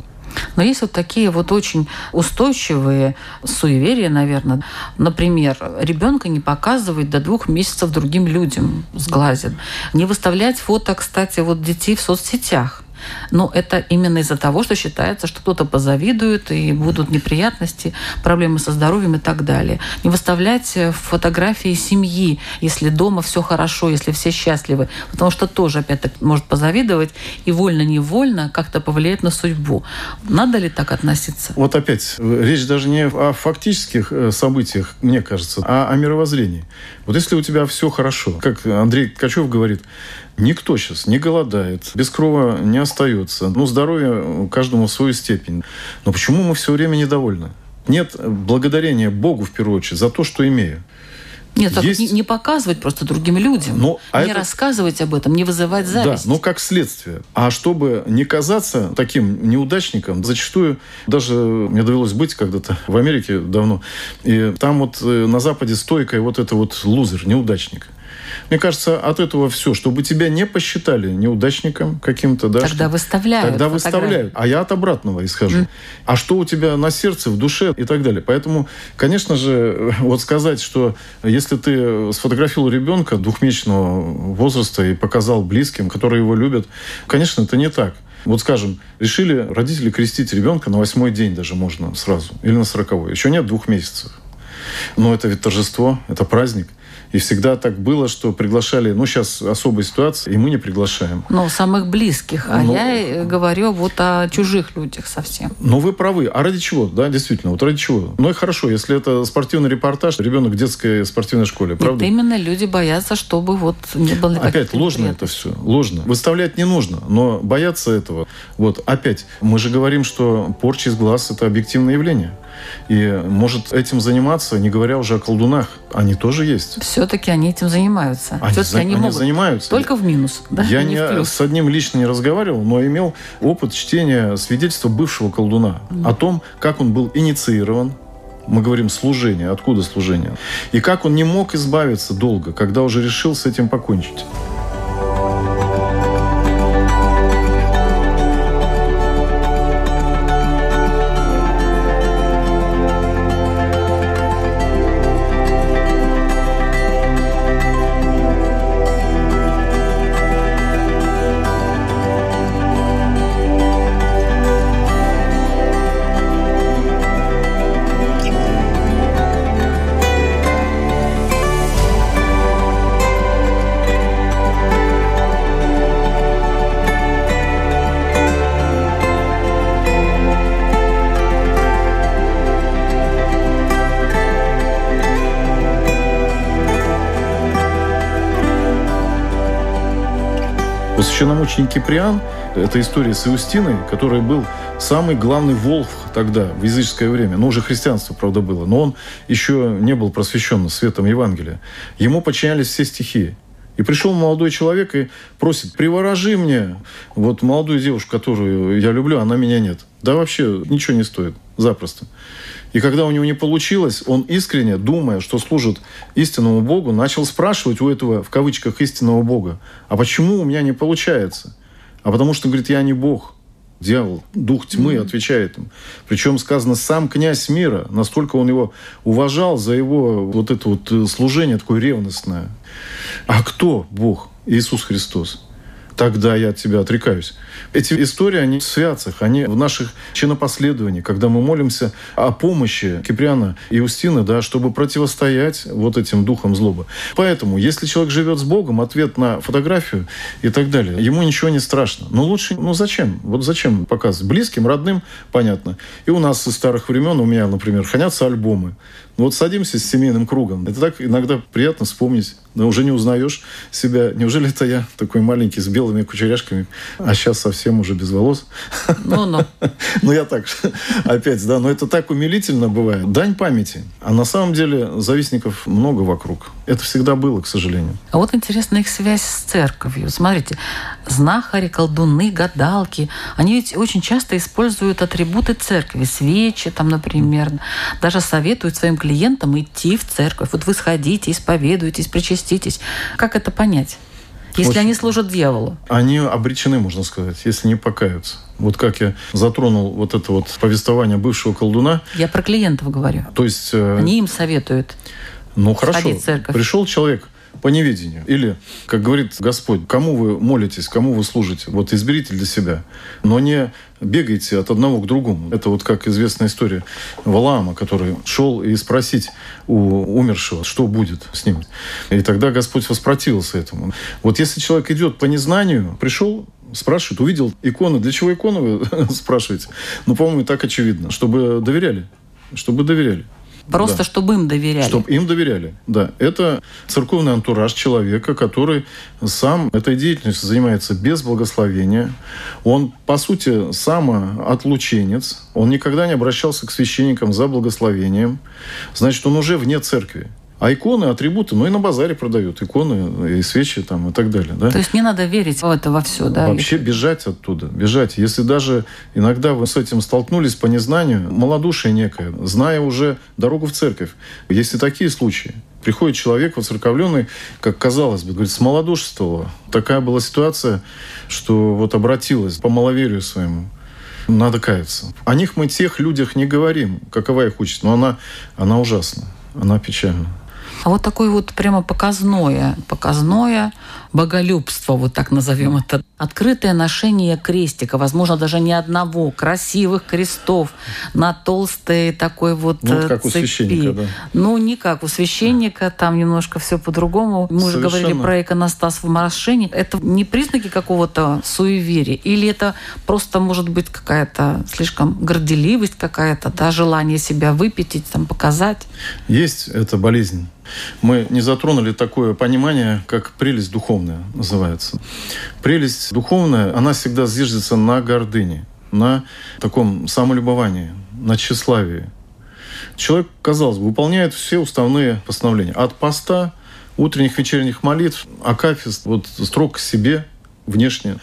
Но 0.56 0.62
есть 0.62 0.82
вот 0.82 0.92
такие 0.92 1.30
вот 1.30 1.52
очень 1.52 1.88
устойчивые 2.12 3.16
суеверия, 3.44 4.08
наверное. 4.08 4.62
Например, 4.98 5.56
ребенка 5.80 6.28
не 6.28 6.40
показывать 6.40 7.10
до 7.10 7.20
двух 7.20 7.48
месяцев 7.48 7.90
другим 7.90 8.26
людям 8.26 8.84
с 8.94 9.08
глазен. 9.08 9.58
Не 9.92 10.04
выставлять 10.04 10.58
фото, 10.58 10.94
кстати, 10.94 11.40
вот 11.40 11.62
детей 11.62 11.96
в 11.96 12.00
соцсетях. 12.00 12.84
Но 13.30 13.50
это 13.54 13.78
именно 13.78 14.18
из-за 14.18 14.36
того, 14.36 14.62
что 14.62 14.74
считается, 14.74 15.26
что 15.26 15.40
кто-то 15.40 15.64
позавидует, 15.64 16.50
и 16.50 16.72
будут 16.72 17.10
неприятности, 17.10 17.92
проблемы 18.22 18.58
со 18.58 18.72
здоровьем 18.72 19.14
и 19.14 19.18
так 19.18 19.44
далее. 19.44 19.80
Не 20.04 20.10
выставлять 20.10 20.72
э, 20.76 20.92
фотографии 20.92 21.74
семьи, 21.74 22.38
если 22.60 22.88
дома 22.88 23.22
все 23.22 23.42
хорошо, 23.42 23.90
если 23.90 24.12
все 24.12 24.30
счастливы, 24.30 24.88
потому 25.10 25.30
что 25.30 25.46
тоже, 25.46 25.80
опять-таки, 25.80 26.16
может 26.24 26.44
позавидовать 26.44 27.10
и 27.44 27.52
вольно-невольно 27.52 28.50
как-то 28.52 28.80
повлиять 28.80 29.22
на 29.22 29.30
судьбу. 29.30 29.84
Надо 30.28 30.58
ли 30.58 30.68
так 30.68 30.92
относиться? 30.92 31.52
Вот 31.56 31.74
опять, 31.74 32.16
речь 32.18 32.66
даже 32.66 32.88
не 32.88 33.06
о 33.06 33.32
фактических 33.32 34.12
э, 34.12 34.30
событиях, 34.30 34.94
мне 35.02 35.22
кажется, 35.22 35.62
а 35.64 35.88
о 35.90 35.96
мировоззрении. 35.96 36.64
Вот 37.06 37.16
если 37.16 37.34
у 37.34 37.42
тебя 37.42 37.66
все 37.66 37.90
хорошо, 37.90 38.32
как 38.40 38.64
Андрей 38.66 39.08
Ткачев 39.08 39.48
говорит, 39.48 39.82
Никто 40.40 40.76
сейчас 40.76 41.06
не 41.06 41.18
голодает, 41.18 41.90
без 41.94 42.10
крова 42.10 42.58
не 42.58 42.78
остается. 42.78 43.48
Ну, 43.48 43.66
здоровье 43.66 44.48
каждому 44.50 44.86
в 44.86 44.92
свою 44.92 45.12
степень. 45.12 45.62
Но 46.04 46.12
почему 46.12 46.42
мы 46.42 46.54
все 46.54 46.72
время 46.72 46.96
недовольны? 46.96 47.50
Нет 47.86 48.16
благодарения 48.18 49.10
Богу, 49.10 49.44
в 49.44 49.50
первую 49.50 49.78
очередь, 49.78 49.98
за 49.98 50.10
то, 50.10 50.24
что 50.24 50.46
имею. 50.46 50.82
Нет, 51.56 51.74
так 51.74 51.84
есть... 51.84 52.00
не, 52.00 52.08
не 52.08 52.22
показывать 52.22 52.80
просто 52.80 53.04
другим 53.04 53.36
людям, 53.36 53.76
но, 53.76 53.82
ну, 53.82 54.00
а 54.12 54.24
не 54.24 54.30
это... 54.30 54.40
рассказывать 54.40 55.00
об 55.00 55.14
этом, 55.14 55.34
не 55.34 55.44
вызывать 55.44 55.86
зависть. 55.86 56.24
Да, 56.24 56.30
но 56.30 56.38
как 56.38 56.60
следствие. 56.60 57.22
А 57.34 57.50
чтобы 57.50 58.04
не 58.06 58.24
казаться 58.24 58.92
таким 58.94 59.50
неудачником, 59.50 60.22
зачастую 60.22 60.78
даже 61.06 61.34
мне 61.34 61.82
довелось 61.82 62.12
быть 62.12 62.34
когда-то 62.34 62.78
в 62.86 62.96
Америке 62.96 63.40
давно, 63.40 63.82
и 64.22 64.54
там 64.58 64.78
вот 64.78 64.98
э, 65.02 65.26
на 65.26 65.40
Западе 65.40 65.74
стойкая 65.74 66.20
вот 66.20 66.38
это 66.38 66.54
вот 66.54 66.80
лузер, 66.84 67.26
неудачник. 67.26 67.88
Мне 68.48 68.58
кажется, 68.58 68.98
от 68.98 69.20
этого 69.20 69.48
все, 69.48 69.74
чтобы 69.74 70.02
тебя 70.02 70.28
не 70.28 70.46
посчитали 70.46 71.10
неудачником 71.10 72.00
каким-то, 72.00 72.48
да. 72.48 72.60
Тогда 72.60 72.84
что, 72.84 72.88
выставляют. 72.88 73.48
Тогда 73.50 73.68
выставляют. 73.68 74.32
А 74.34 74.46
я 74.46 74.60
от 74.60 74.72
обратного 74.72 75.24
исхожу. 75.24 75.58
Mm. 75.58 75.68
А 76.06 76.16
что 76.16 76.38
у 76.38 76.44
тебя 76.44 76.76
на 76.76 76.90
сердце, 76.90 77.30
в 77.30 77.38
душе 77.38 77.74
и 77.76 77.84
так 77.84 78.02
далее. 78.02 78.22
Поэтому, 78.22 78.68
конечно 78.96 79.36
же, 79.36 79.94
вот 80.00 80.20
сказать, 80.20 80.60
что 80.60 80.96
если 81.22 81.56
ты 81.56 82.12
сфотографировал 82.12 82.70
ребенка 82.70 83.16
двухмесячного 83.16 84.00
возраста 84.34 84.84
и 84.84 84.94
показал 84.94 85.42
близким, 85.42 85.88
которые 85.88 86.20
его 86.20 86.34
любят, 86.34 86.66
конечно, 87.06 87.42
это 87.42 87.56
не 87.56 87.70
так. 87.70 87.94
Вот 88.24 88.40
скажем, 88.40 88.80
решили 88.98 89.34
родители 89.34 89.90
крестить 89.90 90.32
ребенка 90.32 90.68
на 90.68 90.78
восьмой 90.78 91.10
день 91.10 91.34
даже 91.34 91.54
можно 91.54 91.94
сразу. 91.94 92.34
Или 92.42 92.52
на 92.52 92.64
сороковой. 92.64 93.10
Еще 93.10 93.30
нет 93.30 93.46
двух 93.46 93.66
месяцев. 93.68 94.12
Но 94.96 95.14
это 95.14 95.28
ведь 95.28 95.40
торжество, 95.40 95.98
это 96.08 96.24
праздник. 96.24 96.68
И 97.12 97.18
всегда 97.18 97.56
так 97.56 97.78
было, 97.78 98.06
что 98.08 98.32
приглашали, 98.32 98.92
ну, 98.92 99.04
сейчас 99.04 99.42
особая 99.42 99.84
ситуация, 99.84 100.32
и 100.32 100.36
мы 100.36 100.50
не 100.50 100.58
приглашаем. 100.58 101.24
Ну, 101.28 101.48
самых 101.48 101.88
близких. 101.88 102.46
А 102.48 102.62
Но... 102.62 102.74
я 102.74 103.24
говорю 103.24 103.72
вот 103.72 103.92
о 103.98 104.28
чужих 104.28 104.76
людях 104.76 105.06
совсем. 105.06 105.50
Ну, 105.58 105.80
вы 105.80 105.92
правы. 105.92 106.26
А 106.26 106.42
ради 106.42 106.58
чего? 106.58 106.86
Да, 106.86 107.08
действительно. 107.08 107.52
Вот 107.52 107.62
ради 107.62 107.78
чего? 107.78 108.14
Ну, 108.18 108.30
и 108.30 108.32
хорошо, 108.32 108.70
если 108.70 108.96
это 108.96 109.24
спортивный 109.24 109.68
репортаж, 109.68 110.18
ребенок 110.20 110.52
в 110.52 110.56
детской 110.56 111.04
спортивной 111.04 111.46
школе, 111.46 111.74
правда? 111.74 112.04
Нет, 112.04 112.12
именно 112.12 112.36
люди 112.36 112.64
боятся, 112.64 113.16
чтобы 113.16 113.56
вот 113.56 113.76
не 113.94 114.14
было 114.14 114.36
Опять 114.36 114.72
ложно 114.72 115.06
это 115.06 115.26
все. 115.26 115.52
Ложно. 115.62 116.02
Выставлять 116.06 116.56
не 116.56 116.64
нужно, 116.64 117.00
но 117.08 117.40
бояться 117.42 117.90
этого. 117.90 118.28
Вот, 118.56 118.82
опять, 118.86 119.26
мы 119.40 119.58
же 119.58 119.70
говорим, 119.70 120.04
что 120.04 120.54
порча 120.60 120.90
из 120.90 120.94
глаз– 120.94 121.30
это 121.32 121.46
объективное 121.46 121.94
явление. 121.94 122.32
И 122.88 123.22
может 123.26 123.72
этим 123.72 124.00
заниматься, 124.00 124.58
не 124.58 124.70
говоря 124.70 124.98
уже 124.98 125.16
о 125.16 125.18
колдунах. 125.18 125.68
Они 125.92 126.14
тоже 126.14 126.44
есть. 126.44 126.82
Все-таки 126.82 127.30
они 127.30 127.50
этим 127.50 127.68
занимаются. 127.68 128.38
Они, 128.40 128.62
за, 128.62 128.78
они, 128.78 128.94
они 128.94 129.00
могут 129.00 129.16
занимаются. 129.16 129.70
Только 129.70 129.96
в 129.96 130.04
минус. 130.04 130.42
Да? 130.50 130.62
Я 130.62 130.82
не, 130.84 130.94
не 130.94 131.24
с 131.24 131.40
одним 131.40 131.68
лично 131.68 131.98
не 131.98 132.06
разговаривал, 132.06 132.62
но 132.62 132.84
имел 132.84 133.14
опыт 133.40 133.72
чтения 133.72 134.36
свидетельства 134.36 134.88
бывшего 134.88 135.30
колдуна 135.30 135.80
mm. 135.90 136.08
о 136.08 136.14
том, 136.14 136.42
как 136.58 136.80
он 136.80 136.92
был 136.92 137.10
инициирован, 137.14 137.92
мы 138.46 138.62
говорим 138.62 138.88
служение, 138.88 139.50
откуда 139.50 139.82
служение, 139.82 140.36
и 140.72 140.80
как 140.80 141.04
он 141.04 141.14
не 141.14 141.24
мог 141.24 141.54
избавиться 141.54 142.14
долго, 142.14 142.52
когда 142.52 142.82
уже 142.82 143.02
решил 143.02 143.34
с 143.34 143.46
этим 143.46 143.68
покончить. 143.68 144.24
Священномученик 191.20 191.68
Киприан, 191.68 192.18
это 192.54 192.80
история 192.80 193.12
с 193.12 193.26
Иустиной, 193.26 193.76
который 193.90 194.22
был 194.22 194.42
самый 194.78 195.14
главный 195.14 195.52
волх 195.52 195.86
тогда, 196.14 196.46
в 196.46 196.62
языческое 196.62 197.10
время. 197.10 197.36
Ну, 197.36 197.48
уже 197.48 197.60
христианство, 197.60 198.14
правда, 198.14 198.40
было. 198.40 198.64
Но 198.64 198.80
он 198.80 198.94
еще 199.28 199.76
не 199.80 199.94
был 199.94 200.10
просвещен 200.10 200.66
светом 200.70 201.04
Евангелия. 201.04 201.60
Ему 201.98 202.22
подчинялись 202.22 202.68
все 202.68 202.86
стихии. 202.86 203.36
И 203.76 203.82
пришел 203.82 204.14
молодой 204.14 204.50
человек 204.50 204.94
и 204.94 205.10
просит, 205.38 205.74
приворожи 205.74 206.38
мне 206.38 206.76
вот 207.14 207.42
молодую 207.42 207.80
девушку, 207.80 208.12
которую 208.12 208.80
я 208.80 208.90
люблю, 208.90 209.20
она 209.20 209.36
меня 209.36 209.60
нет. 209.60 209.80
Да 210.02 210.14
вообще 210.14 210.62
ничего 210.66 210.96
не 210.96 211.04
стоит, 211.04 211.34
запросто. 211.56 212.06
И 212.72 212.80
когда 212.80 213.04
у 213.04 213.10
него 213.10 213.24
не 213.24 213.34
получилось, 213.34 214.02
он 214.06 214.22
искренне, 214.22 214.76
думая, 214.76 215.20
что 215.20 215.38
служит 215.38 215.80
истинному 216.14 216.62
Богу, 216.62 216.92
начал 216.92 217.26
спрашивать 217.26 217.80
у 217.80 217.88
этого, 217.88 218.22
в 218.22 218.30
кавычках, 218.30 218.80
истинного 218.80 219.22
Бога, 219.22 219.58
а 219.88 219.96
почему 219.96 220.40
у 220.40 220.44
меня 220.44 220.62
не 220.62 220.72
получается? 220.72 221.54
А 222.02 222.12
потому 222.12 222.32
что, 222.32 222.48
говорит, 222.48 222.70
я 222.70 222.82
не 222.82 222.92
Бог. 222.92 223.34
Дьявол, 223.80 224.22
дух 224.34 224.66
тьмы 224.66 224.94
mm-hmm. 224.94 225.06
отвечает 225.06 225.56
им. 225.56 225.70
Причем 226.06 226.38
сказано, 226.38 226.74
сам 226.74 227.08
князь 227.08 227.48
мира, 227.48 227.86
настолько 227.88 228.36
он 228.36 228.46
его 228.46 228.74
уважал 229.04 229.56
за 229.56 229.72
его 229.72 230.26
вот 230.26 230.50
это 230.50 230.68
вот 230.68 230.92
э, 230.92 231.06
служение 231.06 231.56
такое 231.56 231.80
ревностное. 231.80 232.50
А 233.26 233.42
кто 233.42 233.86
Бог? 233.90 234.28
Иисус 234.44 234.82
Христос 234.82 235.46
тогда 236.00 236.34
я 236.34 236.48
от 236.48 236.56
тебя 236.56 236.80
отрекаюсь. 236.80 237.34
Эти 237.74 237.92
истории, 238.02 238.38
они 238.38 238.58
в 238.58 238.62
святцах, 238.62 239.16
они 239.20 239.44
в 239.44 239.54
наших 239.54 239.92
чинопоследовании, 240.14 241.02
когда 241.02 241.28
мы 241.28 241.42
молимся 241.42 241.92
о 242.16 242.32
помощи 242.32 243.02
Киприана 243.06 243.54
и 243.68 243.80
Иустины, 243.80 244.22
да, 244.22 244.40
чтобы 244.40 244.72
противостоять 244.72 245.66
вот 245.66 245.98
этим 245.98 246.24
духам 246.24 246.56
злобы. 246.56 246.86
Поэтому, 247.16 247.58
если 247.58 247.84
человек 247.84 248.10
живет 248.10 248.38
с 248.38 248.44
Богом, 248.44 248.80
ответ 248.80 249.18
на 249.18 249.42
фотографию 249.42 250.06
и 250.40 250.48
так 250.48 250.70
далее, 250.70 251.04
ему 251.04 251.22
ничего 251.22 251.50
не 251.50 251.60
страшно. 251.60 252.06
Но 252.10 252.24
лучше, 252.24 252.54
ну 252.54 252.72
зачем? 252.72 253.20
Вот 253.22 253.44
зачем 253.44 253.84
показывать? 253.84 254.26
Близким, 254.26 254.66
родным, 254.66 255.02
понятно. 255.32 255.76
И 256.06 256.10
у 256.10 256.18
нас 256.18 256.48
из 256.48 256.54
старых 256.54 256.88
времен, 256.88 257.20
у 257.20 257.26
меня, 257.26 257.46
например, 257.46 257.84
хранятся 257.84 258.24
альбомы. 258.24 258.74
Ну 259.18 259.24
вот 259.24 259.34
садимся 259.34 259.78
с 259.78 259.84
семейным 259.84 260.26
кругом. 260.26 260.66
Это 260.66 260.80
так 260.80 260.94
иногда 260.98 261.42
приятно 261.52 261.84
вспомнить 261.84 262.36
но 262.54 262.66
уже 262.66 262.84
не 262.84 262.90
узнаешь 262.90 263.42
себя. 263.70 264.12
Неужели 264.12 264.48
это 264.48 264.64
я 264.64 264.86
такой 264.96 265.20
маленький 265.20 265.60
с 265.60 265.68
белыми 265.90 266.02
кучеряшками, 266.04 266.66
а 266.98 267.14
сейчас 267.14 267.40
совсем 267.40 267.80
уже 267.80 267.94
без 267.94 268.10
волос? 268.10 268.46
Ну-ну. 269.04 269.44
Ну, 270.02 270.12
я 270.12 270.24
так, 270.24 270.44
опять, 271.04 271.44
да, 271.46 271.58
но 271.58 271.70
это 271.70 271.86
так 271.86 272.10
умилительно 272.10 272.68
бывает. 272.68 273.10
Дань 273.12 273.34
памяти. 273.34 273.84
А 274.00 274.12
на 274.12 274.24
самом 274.24 274.54
деле 274.54 275.00
завистников 275.00 275.66
много 275.66 276.02
вокруг. 276.02 276.50
Это 276.66 276.82
всегда 276.84 277.16
было, 277.16 277.40
к 277.40 277.46
сожалению. 277.46 277.96
А 278.12 278.18
вот 278.18 278.34
интересна 278.34 278.78
их 278.78 278.88
связь 278.88 279.22
с 279.22 279.42
церковью. 279.42 280.10
Смотрите, 280.10 280.56
знахари, 281.06 281.68
колдуны, 281.68 282.30
гадалки, 282.30 283.08
они 283.36 283.54
ведь 283.54 283.76
очень 283.76 284.00
часто 284.00 284.36
используют 284.36 285.02
атрибуты 285.02 285.54
церкви, 285.54 286.04
свечи 286.04 286.70
там, 286.70 286.88
например, 286.88 287.50
даже 288.00 288.20
советуют 288.20 288.76
своим 288.76 288.96
клиентам 288.96 289.58
идти 289.58 289.96
в 289.96 290.06
церковь. 290.06 290.50
Вот 290.52 290.66
вы 290.66 290.74
сходите, 290.74 291.30
исповедуйтесь, 291.30 292.06
причаститесь. 292.06 292.80
Как 293.16 293.36
это 293.36 293.50
понять? 293.50 293.98
Если 294.56 294.70
Очень... 294.70 294.80
они 294.80 294.94
служат 294.94 295.28
дьяволу. 295.28 295.76
Они 295.88 296.18
обречены, 296.18 296.78
можно 296.78 297.02
сказать, 297.04 297.36
если 297.44 297.68
не 297.68 297.76
покаются. 297.76 298.36
Вот 298.58 298.76
как 298.76 299.00
я 299.00 299.14
затронул 299.32 299.92
вот 299.92 300.14
это 300.14 300.32
вот 300.32 300.46
повествование 300.60 301.16
бывшего 301.16 301.52
колдуна. 301.52 302.02
Я 302.14 302.28
про 302.28 302.42
клиентов 302.42 302.90
говорю. 302.90 303.24
То 303.34 303.44
есть... 303.44 303.70
Э... 303.72 303.96
Они 303.98 304.18
им 304.18 304.26
советуют. 304.26 304.96
Ну 305.56 305.74
хорошо. 305.74 306.10
Пришел 306.48 306.86
человек, 306.86 307.28
по 307.62 307.68
неведению. 307.68 308.24
Или, 308.26 308.56
как 308.86 309.02
говорит 309.02 309.34
Господь, 309.38 309.86
кому 309.86 310.16
вы 310.16 310.38
молитесь, 310.38 310.88
кому 310.88 311.12
вы 311.12 311.24
служите, 311.24 311.64
вот 311.68 311.92
изберите 311.92 312.34
для 312.34 312.46
себя. 312.46 312.82
Но 313.22 313.38
не 313.40 313.72
бегайте 314.00 314.58
от 314.58 314.70
одного 314.70 315.00
к 315.00 315.06
другому. 315.06 315.50
Это 315.52 315.68
вот 315.68 315.82
как 315.82 316.08
известная 316.08 316.48
история 316.48 316.84
Валаама, 317.24 317.74
который 317.74 318.16
шел 318.24 318.62
и 318.62 318.74
спросить 318.76 319.30
у 319.66 320.18
умершего, 320.18 320.64
что 320.64 320.86
будет 320.86 321.22
с 321.32 321.44
ним. 321.44 321.62
И 322.08 322.20
тогда 322.22 322.50
Господь 322.50 322.88
воспротивился 322.88 323.58
этому. 323.58 323.92
Вот 324.22 324.38
если 324.38 324.60
человек 324.60 324.90
идет 324.90 325.18
по 325.18 325.26
незнанию, 325.26 325.96
пришел, 326.00 326.46
спрашивает, 326.72 327.20
увидел 327.20 327.52
иконы. 327.62 328.00
Для 328.00 328.12
чего 328.12 328.32
иконы 328.32 328.60
вы 328.60 329.06
спрашиваете? 329.10 329.68
Ну, 330.06 330.16
по-моему, 330.16 330.44
так 330.44 330.64
очевидно. 330.64 331.10
Чтобы 331.10 331.60
доверяли. 331.60 332.06
Чтобы 332.54 332.84
доверяли. 332.84 333.26
Просто 333.70 333.98
да. 333.98 334.04
чтобы 334.04 334.34
им 334.34 334.48
доверяли. 334.48 334.88
Чтобы 334.88 335.10
им 335.10 335.26
доверяли, 335.26 335.74
да. 335.86 336.12
Это 336.18 336.62
церковный 336.86 337.32
антураж 337.32 337.72
человека, 337.72 338.34
который 338.34 338.84
сам 339.24 339.68
этой 339.72 339.96
деятельностью 339.96 340.48
занимается 340.48 340.94
без 340.94 341.22
благословения. 341.22 342.12
Он, 342.64 342.92
по 343.06 343.16
сути, 343.16 343.72
самоотлученец. 343.72 345.42
Он 345.54 345.70
никогда 345.70 346.06
не 346.06 346.12
обращался 346.12 346.66
к 346.66 346.70
священникам 346.70 347.32
за 347.32 347.48
благословением. 347.48 348.38
Значит, 348.94 349.26
он 349.26 349.36
уже 349.36 349.58
вне 349.58 349.78
церкви. 349.80 350.28
А 350.60 350.72
иконы, 350.72 351.06
атрибуты, 351.06 351.56
ну 351.56 351.66
и 351.66 351.70
на 351.70 351.78
базаре 351.78 352.14
продают 352.14 352.62
иконы 352.62 353.38
и 353.38 353.42
свечи 353.42 353.82
там 353.82 354.10
и 354.10 354.12
так 354.12 354.30
далее. 354.30 354.52
Да? 354.52 354.70
То 354.70 354.76
есть 354.76 354.92
не 354.92 355.00
надо 355.00 355.24
верить 355.24 355.62
в 355.62 355.70
это 355.70 355.90
во 355.90 356.02
все, 356.02 356.28
да? 356.28 356.48
Вообще 356.48 356.76
бежать 356.76 357.26
оттуда, 357.26 357.66
бежать. 357.66 358.18
Если 358.18 358.42
даже 358.42 358.84
иногда 359.14 359.54
вы 359.54 359.66
с 359.66 359.78
этим 359.78 360.02
столкнулись 360.02 360.54
по 360.54 360.66
незнанию, 360.66 361.32
малодушие 361.32 361.94
некое, 361.94 362.32
зная 362.44 362.80
уже 362.80 363.16
дорогу 363.38 363.66
в 363.66 363.72
церковь. 363.72 364.10
Есть 364.50 364.74
и 364.74 364.78
такие 364.78 365.08
случаи. 365.08 365.54
Приходит 365.82 366.14
человек 366.14 366.58
воцерковленный, 366.58 367.26
как 367.62 367.78
казалось 367.78 368.22
бы, 368.22 368.32
говорит, 368.32 368.52
смолодушествовала. 368.52 369.50
Такая 369.72 370.00
была 370.00 370.20
ситуация, 370.20 370.82
что 371.28 371.74
вот 371.74 371.94
обратилась 371.94 372.58
по 372.58 372.68
маловерию 372.68 373.22
своему 373.22 373.70
надо 374.28 374.60
каяться. 374.60 375.12
О 375.24 375.34
них 375.34 375.56
мы 375.56 375.66
тех 375.66 375.98
людях 375.98 376.36
не 376.36 376.46
говорим, 376.46 377.00
какова 377.10 377.46
их 377.46 377.58
участь, 377.60 377.82
но 377.82 377.94
она, 377.94 378.18
она 378.56 378.78
ужасна, 378.78 379.24
она 379.60 379.78
печальна. 379.78 380.26
А 380.82 380.88
вот 380.88 381.02
такое 381.02 381.30
вот 381.30 381.52
прямо 381.52 381.82
показное, 381.82 382.76
показное 382.88 383.72
боголюбство, 384.12 384.94
вот 384.94 385.12
так 385.12 385.30
назовем 385.30 385.76
это, 385.76 386.02
открытое 386.16 386.72
ношение 386.72 387.36
крестика, 387.36 387.98
возможно, 387.98 388.36
даже 388.36 388.60
не 388.60 388.72
одного, 388.72 389.30
красивых 389.30 390.04
крестов 390.04 390.72
на 391.14 391.32
толстой 391.32 392.12
такой 392.12 392.54
вот 392.54 392.82
ну, 392.82 392.96
вот 392.96 393.04
как 393.06 393.22
цепи. 393.22 393.28
у 393.28 393.30
священника, 393.30 393.92
да. 393.92 394.02
Ну, 394.32 394.58
не 394.58 394.76
как 394.76 395.02
у 395.02 395.08
священника, 395.08 395.92
там 395.96 396.18
немножко 396.18 396.58
все 396.58 396.78
по-другому. 396.78 397.46
Мы 397.50 397.60
Совершенно. 397.60 397.86
уже 397.86 397.98
говорили 397.98 398.20
про 398.20 398.40
иконостас 398.40 399.02
в 399.02 399.08
Марашине. 399.08 399.68
Это 399.72 399.98
не 399.98 400.24
признаки 400.24 400.68
какого-то 400.68 401.40
суеверия? 401.44 402.16
Или 402.16 402.48
это 402.48 402.74
просто 403.06 403.38
может 403.38 403.68
быть 403.68 403.88
какая-то 403.90 404.64
слишком 404.72 405.18
горделивость 405.20 405.96
какая-то, 405.96 406.50
да, 406.50 406.70
желание 406.70 407.18
себя 407.18 407.52
выпятить, 407.52 408.06
там, 408.06 408.26
показать? 408.26 408.86
Есть 409.28 409.68
эта 409.68 409.96
болезнь 409.96 410.48
мы 411.02 411.26
не 411.30 411.40
затронули 411.40 411.92
такое 411.92 412.34
понимание, 412.34 413.02
как 413.06 413.32
прелесть 413.32 413.70
духовная 413.70 414.22
называется. 414.34 415.00
Прелесть 415.62 416.12
духовная, 416.12 416.76
она 416.76 416.92
всегда 416.92 417.26
зиждется 417.26 417.76
на 417.76 418.00
гордыне, 418.00 418.66
на 418.92 419.24
таком 419.60 420.08
самолюбовании, 420.08 420.90
на 421.12 421.36
тщеславии. 421.36 422.10
Человек, 422.96 423.28
казалось 423.42 423.78
бы, 423.78 423.86
выполняет 423.86 424.34
все 424.34 424.58
уставные 424.58 425.20
постановления. 425.26 425.72
От 425.72 425.94
поста, 425.94 426.54
утренних, 426.96 427.36
вечерних 427.38 427.82
молитв, 427.82 428.26
акафист, 428.44 429.04
вот 429.06 429.26
строг 429.26 429.76
к 429.76 429.78
себе 429.78 430.26
внешне. 430.66 431.16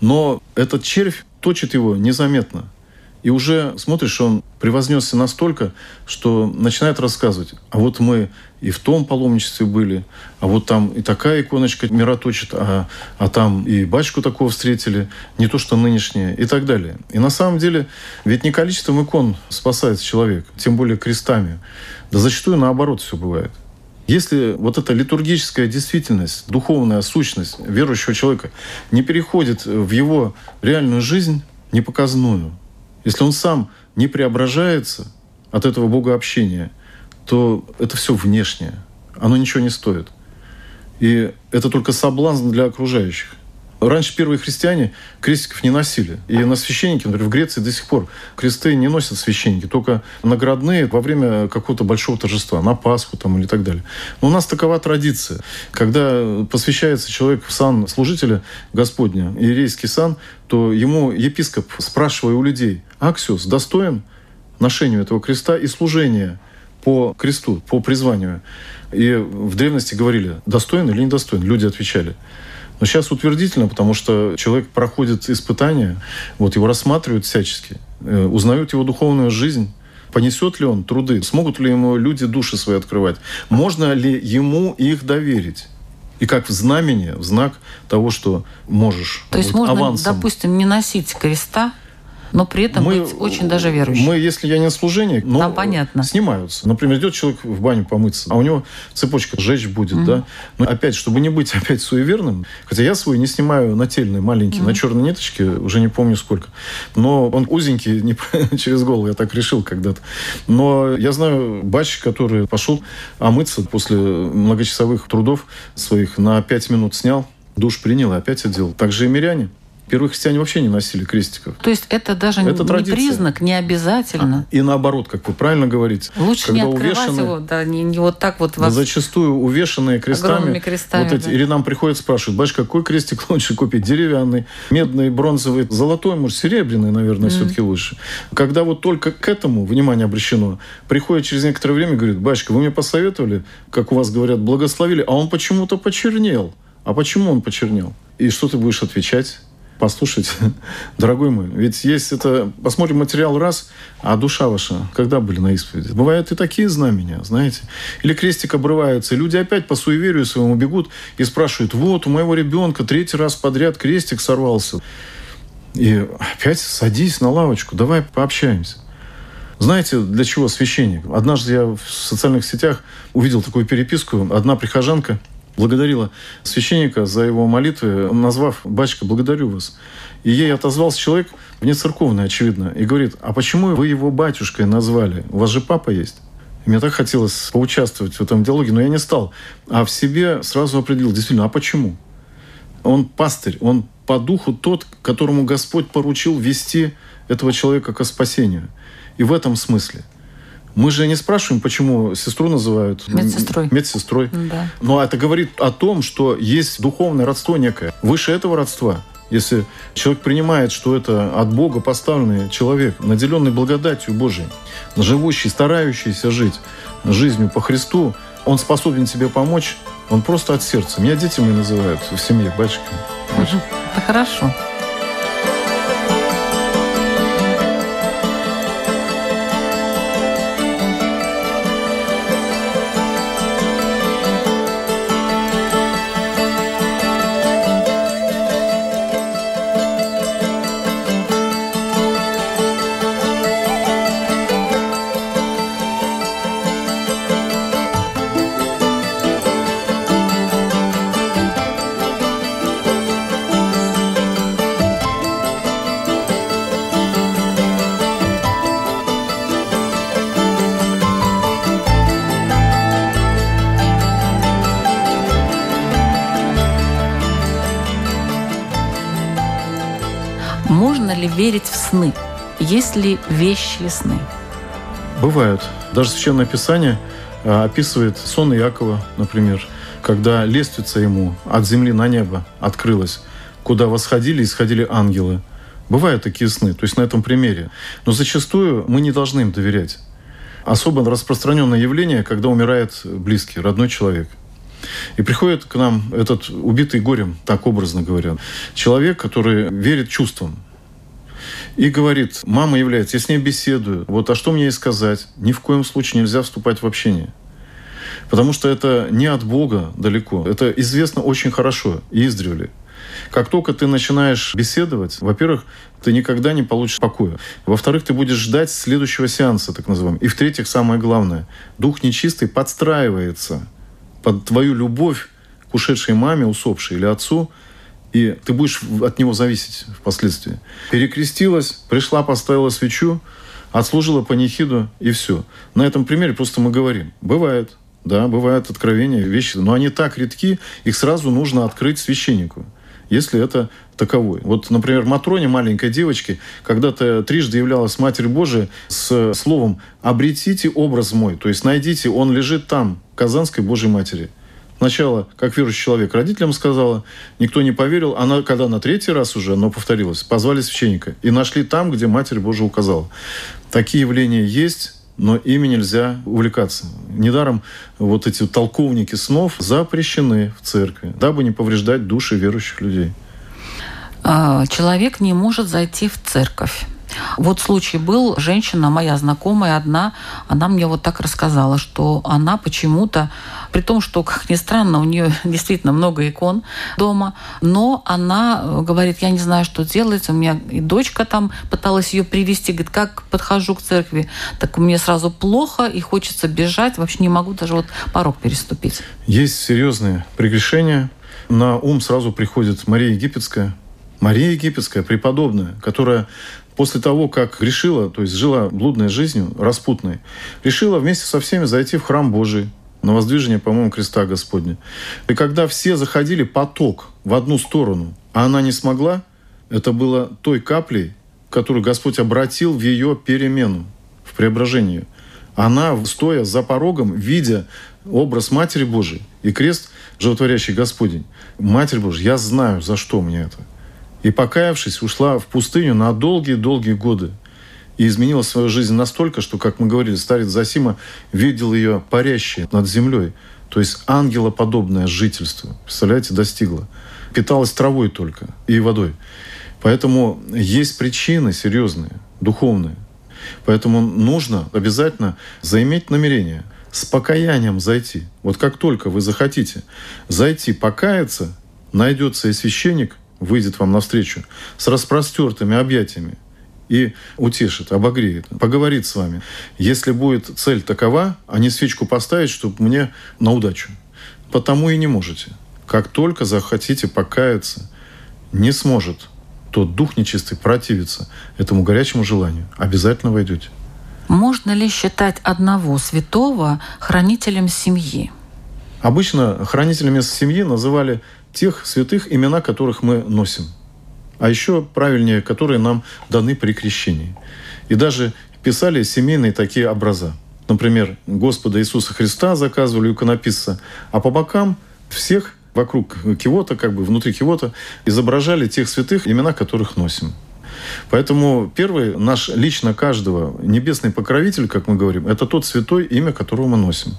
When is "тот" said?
194.52-194.86, 479.70-479.94, 515.46-515.64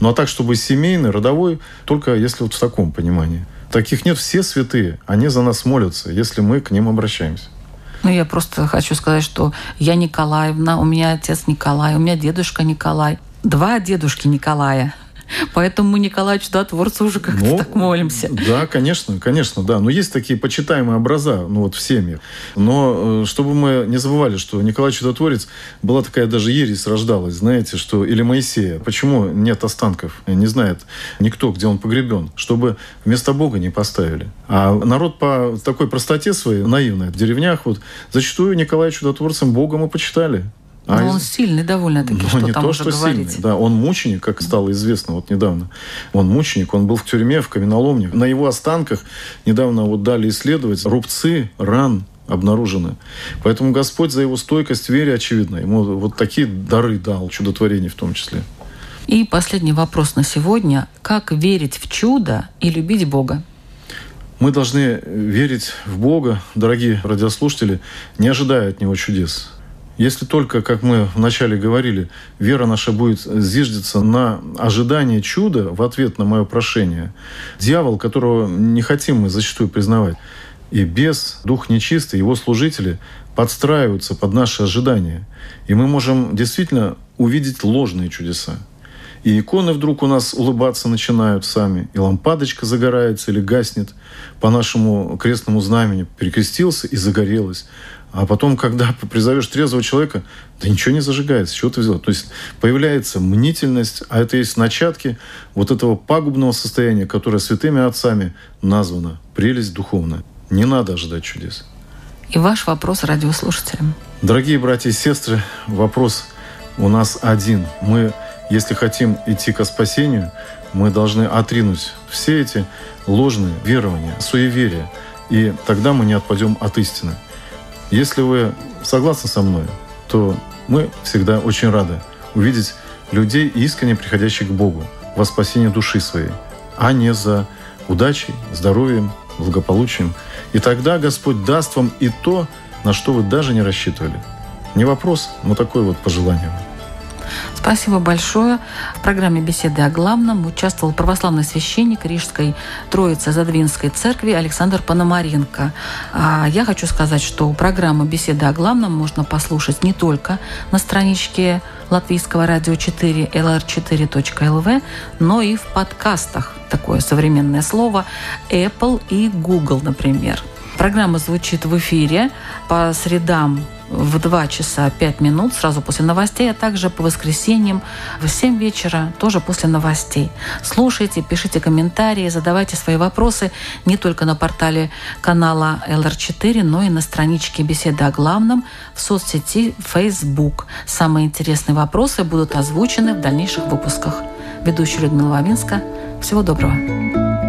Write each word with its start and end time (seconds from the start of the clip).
Ну 0.00 0.10
а 0.10 0.12
так, 0.12 0.28
чтобы 0.28 0.56
семейный, 0.56 1.10
родовой, 1.10 1.60
только 1.84 2.14
если 2.14 2.42
вот 2.42 2.54
в 2.54 2.60
таком 2.60 2.92
понимании. 2.92 3.46
Таких 3.70 4.04
нет, 4.04 4.16
все 4.18 4.42
святые, 4.42 4.98
они 5.06 5.28
за 5.28 5.42
нас 5.42 5.64
молятся, 5.64 6.10
если 6.10 6.40
мы 6.40 6.60
к 6.60 6.70
ним 6.70 6.88
обращаемся. 6.88 7.46
Ну, 8.02 8.10
я 8.10 8.24
просто 8.24 8.66
хочу 8.66 8.94
сказать, 8.94 9.24
что 9.24 9.52
я 9.78 9.94
Николаевна, 9.96 10.78
у 10.78 10.84
меня 10.84 11.12
отец 11.12 11.44
Николай, 11.46 11.96
у 11.96 11.98
меня 11.98 12.16
дедушка 12.16 12.62
Николай. 12.62 13.18
Два 13.42 13.80
дедушки 13.80 14.28
Николая. 14.28 14.94
Поэтому 15.54 15.90
мы 15.90 15.98
Николаю 15.98 16.38
Чудотворцу 16.38 17.06
уже 17.06 17.20
как-то 17.20 17.44
ну, 17.44 17.58
так 17.58 17.74
молимся. 17.74 18.28
Да, 18.30 18.66
конечно, 18.66 19.18
конечно, 19.18 19.62
да. 19.62 19.80
Но 19.80 19.90
есть 19.90 20.12
такие 20.12 20.38
почитаемые 20.38 20.96
образа, 20.96 21.46
ну 21.48 21.62
вот 21.62 21.74
в 21.74 21.80
семьях. 21.80 22.20
Но 22.54 23.22
э, 23.22 23.26
чтобы 23.26 23.54
мы 23.54 23.84
не 23.86 23.96
забывали, 23.96 24.36
что 24.36 24.60
Николай 24.62 24.92
Чудотворец 24.92 25.48
была 25.82 26.02
такая 26.02 26.26
даже 26.26 26.52
ересь 26.52 26.86
рождалась, 26.86 27.34
знаете, 27.34 27.76
что 27.76 28.04
или 28.04 28.22
Моисея. 28.22 28.78
Почему 28.78 29.26
нет 29.26 29.64
останков? 29.64 30.22
Не 30.26 30.46
знает 30.46 30.80
никто, 31.20 31.52
где 31.52 31.66
он 31.66 31.78
погребен. 31.78 32.30
Чтобы 32.36 32.76
вместо 33.04 33.32
Бога 33.32 33.58
не 33.58 33.70
поставили. 33.70 34.30
А 34.48 34.74
народ 34.74 35.18
по 35.18 35.58
такой 35.64 35.88
простоте 35.88 36.32
своей, 36.32 36.62
наивной, 36.62 37.08
в 37.08 37.16
деревнях, 37.16 37.66
вот 37.66 37.80
зачастую 38.12 38.56
Николая 38.56 38.90
Чудотворцем 38.90 39.52
Богом 39.52 39.84
и 39.84 39.88
почитали. 39.88 40.44
А 40.86 41.00
Но 41.00 41.10
он 41.10 41.20
сильный 41.20 41.64
довольно-таки, 41.64 42.22
ну, 42.22 42.28
что 42.28 42.40
не 42.40 42.52
там 42.52 42.62
то, 42.62 42.68
уже 42.68 42.82
что 42.82 42.92
говорить. 42.92 43.30
Сильный, 43.30 43.42
да, 43.42 43.56
он 43.56 43.72
мученик, 43.72 44.22
как 44.22 44.40
стало 44.40 44.70
известно 44.70 45.14
вот 45.14 45.30
недавно. 45.30 45.68
Он 46.12 46.28
мученик, 46.28 46.74
он 46.74 46.86
был 46.86 46.94
в 46.94 47.04
тюрьме, 47.04 47.40
в 47.40 47.48
каменоломне. 47.48 48.08
На 48.08 48.24
его 48.24 48.46
останках 48.46 49.00
недавно 49.44 49.82
вот 49.82 50.04
дали 50.04 50.28
исследовать 50.28 50.84
рубцы, 50.84 51.50
ран 51.58 52.04
обнаружены. 52.28 52.96
Поэтому 53.42 53.72
Господь 53.72 54.12
за 54.12 54.22
его 54.22 54.36
стойкость 54.36 54.88
вере, 54.88 55.14
очевидно, 55.14 55.56
ему 55.56 55.82
вот 55.82 56.16
такие 56.16 56.46
дары 56.46 56.98
дал, 56.98 57.28
чудотворение 57.30 57.90
в 57.90 57.94
том 57.94 58.14
числе. 58.14 58.42
И 59.08 59.24
последний 59.24 59.72
вопрос 59.72 60.16
на 60.16 60.24
сегодня. 60.24 60.88
Как 61.02 61.32
верить 61.32 61.78
в 61.78 61.88
чудо 61.88 62.48
и 62.60 62.70
любить 62.70 63.08
Бога? 63.08 63.42
Мы 64.38 64.50
должны 64.50 65.00
верить 65.06 65.72
в 65.86 65.98
Бога, 65.98 66.42
дорогие 66.54 67.00
радиослушатели, 67.02 67.80
не 68.18 68.28
ожидая 68.28 68.70
от 68.70 68.80
Него 68.80 68.94
чудес. 68.94 69.50
Если 69.98 70.26
только, 70.26 70.60
как 70.60 70.82
мы 70.82 71.08
вначале 71.14 71.56
говорили, 71.56 72.10
вера 72.38 72.66
наша 72.66 72.92
будет 72.92 73.20
зиждется 73.20 74.00
на 74.02 74.40
ожидании 74.58 75.20
чуда 75.20 75.70
в 75.70 75.82
ответ 75.82 76.18
на 76.18 76.24
мое 76.24 76.44
прошение, 76.44 77.14
дьявол, 77.58 77.96
которого 77.96 78.46
не 78.46 78.82
хотим 78.82 79.20
мы 79.20 79.30
зачастую 79.30 79.70
признавать, 79.70 80.16
и 80.70 80.84
без 80.84 81.40
дух 81.44 81.70
нечистый, 81.70 82.18
его 82.18 82.34
служители 82.34 82.98
подстраиваются 83.34 84.14
под 84.14 84.32
наши 84.32 84.64
ожидания. 84.64 85.26
И 85.66 85.74
мы 85.74 85.86
можем 85.86 86.34
действительно 86.34 86.96
увидеть 87.16 87.64
ложные 87.64 88.08
чудеса. 88.08 88.58
И 89.22 89.40
иконы 89.40 89.72
вдруг 89.72 90.02
у 90.02 90.06
нас 90.06 90.34
улыбаться 90.34 90.88
начинают 90.88 91.44
сами, 91.44 91.88
и 91.94 91.98
лампадочка 91.98 92.64
загорается 92.64 93.32
или 93.32 93.40
гаснет 93.40 93.94
по 94.40 94.50
нашему 94.50 95.16
крестному 95.16 95.60
знамени, 95.60 96.06
перекрестился 96.16 96.86
и 96.86 96.96
загорелась. 96.96 97.66
А 98.16 98.24
потом, 98.24 98.56
когда 98.56 98.94
призовешь 99.10 99.46
трезвого 99.46 99.82
человека, 99.82 100.22
да 100.60 100.68
ничего 100.70 100.94
не 100.94 101.00
зажигается, 101.00 101.54
чего 101.54 101.70
ты 101.70 101.82
взял? 101.82 101.98
То 101.98 102.10
есть 102.10 102.28
появляется 102.60 103.20
мнительность, 103.20 104.02
а 104.08 104.20
это 104.20 104.38
есть 104.38 104.56
начатки 104.56 105.18
вот 105.54 105.70
этого 105.70 105.96
пагубного 105.96 106.52
состояния, 106.52 107.04
которое 107.04 107.38
святыми 107.38 107.82
отцами 107.82 108.34
названо 108.62 109.20
прелесть 109.34 109.74
духовная. 109.74 110.24
Не 110.48 110.64
надо 110.64 110.94
ожидать 110.94 111.24
чудес. 111.24 111.66
И 112.30 112.38
ваш 112.38 112.66
вопрос 112.66 113.04
радиослушателям. 113.04 113.94
Дорогие 114.22 114.58
братья 114.58 114.88
и 114.88 114.94
сестры, 114.94 115.42
вопрос 115.66 116.26
у 116.78 116.88
нас 116.88 117.18
один. 117.20 117.66
Мы, 117.82 118.14
если 118.48 118.72
хотим 118.72 119.18
идти 119.26 119.52
ко 119.52 119.64
спасению, 119.64 120.32
мы 120.72 120.90
должны 120.90 121.24
отринуть 121.24 121.92
все 122.08 122.40
эти 122.40 122.64
ложные 123.06 123.54
верования, 123.62 124.16
суеверия, 124.20 124.90
и 125.28 125.52
тогда 125.66 125.92
мы 125.92 126.06
не 126.06 126.14
отпадем 126.14 126.56
от 126.60 126.78
истины. 126.78 127.14
Если 127.90 128.20
вы 128.20 128.52
согласны 128.82 129.28
со 129.28 129.42
мной, 129.42 129.64
то 130.08 130.36
мы 130.68 130.90
всегда 131.02 131.38
очень 131.38 131.70
рады 131.70 132.00
увидеть 132.34 132.74
людей, 133.12 133.48
искренне 133.48 133.94
приходящих 133.94 134.48
к 134.48 134.50
Богу 134.50 134.84
во 135.16 135.24
спасение 135.24 135.70
души 135.70 136.00
своей, 136.00 136.30
а 136.76 136.92
не 136.92 137.14
за 137.14 137.46
удачей, 137.88 138.34
здоровьем, 138.52 139.12
благополучием. 139.38 140.14
И 140.52 140.58
тогда 140.58 140.98
Господь 140.98 141.44
даст 141.44 141.76
вам 141.76 141.92
и 142.00 142.10
то, 142.22 142.46
на 142.84 142.92
что 142.92 143.12
вы 143.12 143.22
даже 143.22 143.54
не 143.54 143.62
рассчитывали. 143.62 144.20
Не 144.74 144.84
вопрос, 144.84 145.30
но 145.42 145.54
такое 145.54 145.82
вот 145.82 145.96
пожелание. 145.98 146.52
Спасибо 147.54 147.98
большое. 147.98 148.58
В 148.94 149.02
программе 149.02 149.40
«Беседы 149.40 149.82
о 149.82 149.90
главном» 149.90 150.46
участвовал 150.46 150.92
православный 150.92 151.44
священник 151.44 152.04
Рижской 152.04 152.54
Троицы 152.90 153.32
Задвинской 153.32 153.90
церкви 153.90 154.32
Александр 154.32 154.82
Пономаренко. 154.82 155.72
А 156.12 156.46
я 156.48 156.64
хочу 156.64 156.86
сказать, 156.86 157.22
что 157.22 157.52
программу 157.52 158.04
«Беседы 158.04 158.46
о 158.46 158.52
главном» 158.52 158.96
можно 158.96 159.24
послушать 159.24 159.82
не 159.82 159.92
только 159.92 160.38
на 160.70 160.78
страничке 160.78 161.62
Латвийского 161.90 162.46
радио 162.46 162.74
4 162.74 163.26
lr4.lv, 163.26 164.82
но 165.18 165.40
и 165.40 165.56
в 165.56 165.62
подкастах, 165.72 166.54
такое 166.70 167.00
современное 167.00 167.62
слово, 167.62 168.04
Apple 168.50 169.00
и 169.08 169.28
Google, 169.28 169.80
например. 169.82 170.42
Программа 170.76 171.18
звучит 171.18 171.64
в 171.64 171.76
эфире 171.78 172.30
по 172.68 172.92
средам 172.92 173.64
в 173.88 174.18
2 174.18 174.46
часа 174.48 174.90
5 174.90 175.20
минут 175.20 175.54
сразу 175.54 175.80
после 175.80 176.04
новостей, 176.04 176.50
а 176.50 176.54
также 176.54 176.90
по 176.90 177.02
воскресеньям 177.02 177.82
в 178.20 178.28
7 178.28 178.58
вечера 178.58 179.12
тоже 179.18 179.40
после 179.40 179.68
новостей. 179.68 180.30
Слушайте, 180.62 181.22
пишите 181.22 181.60
комментарии, 181.60 182.28
задавайте 182.28 182.76
свои 182.76 182.96
вопросы 182.96 183.52
не 183.84 183.96
только 183.96 184.24
на 184.24 184.34
портале 184.34 184.90
канала 185.20 185.82
LR4, 185.88 186.62
но 186.62 186.82
и 186.82 186.88
на 186.88 187.00
страничке 187.00 187.62
беседы 187.62 188.04
о 188.04 188.10
главном 188.10 188.64
в 188.94 189.00
соцсети 189.00 189.74
Facebook. 189.78 190.66
Самые 190.86 191.26
интересные 191.26 191.74
вопросы 191.74 192.24
будут 192.24 192.54
озвучены 192.56 193.14
в 193.14 193.20
дальнейших 193.20 193.66
выпусках. 193.66 194.22
Ведущая 194.64 195.00
Людмила 195.00 195.28
Вавинска. 195.28 195.82
Всего 196.20 196.42
доброго. 196.42 197.45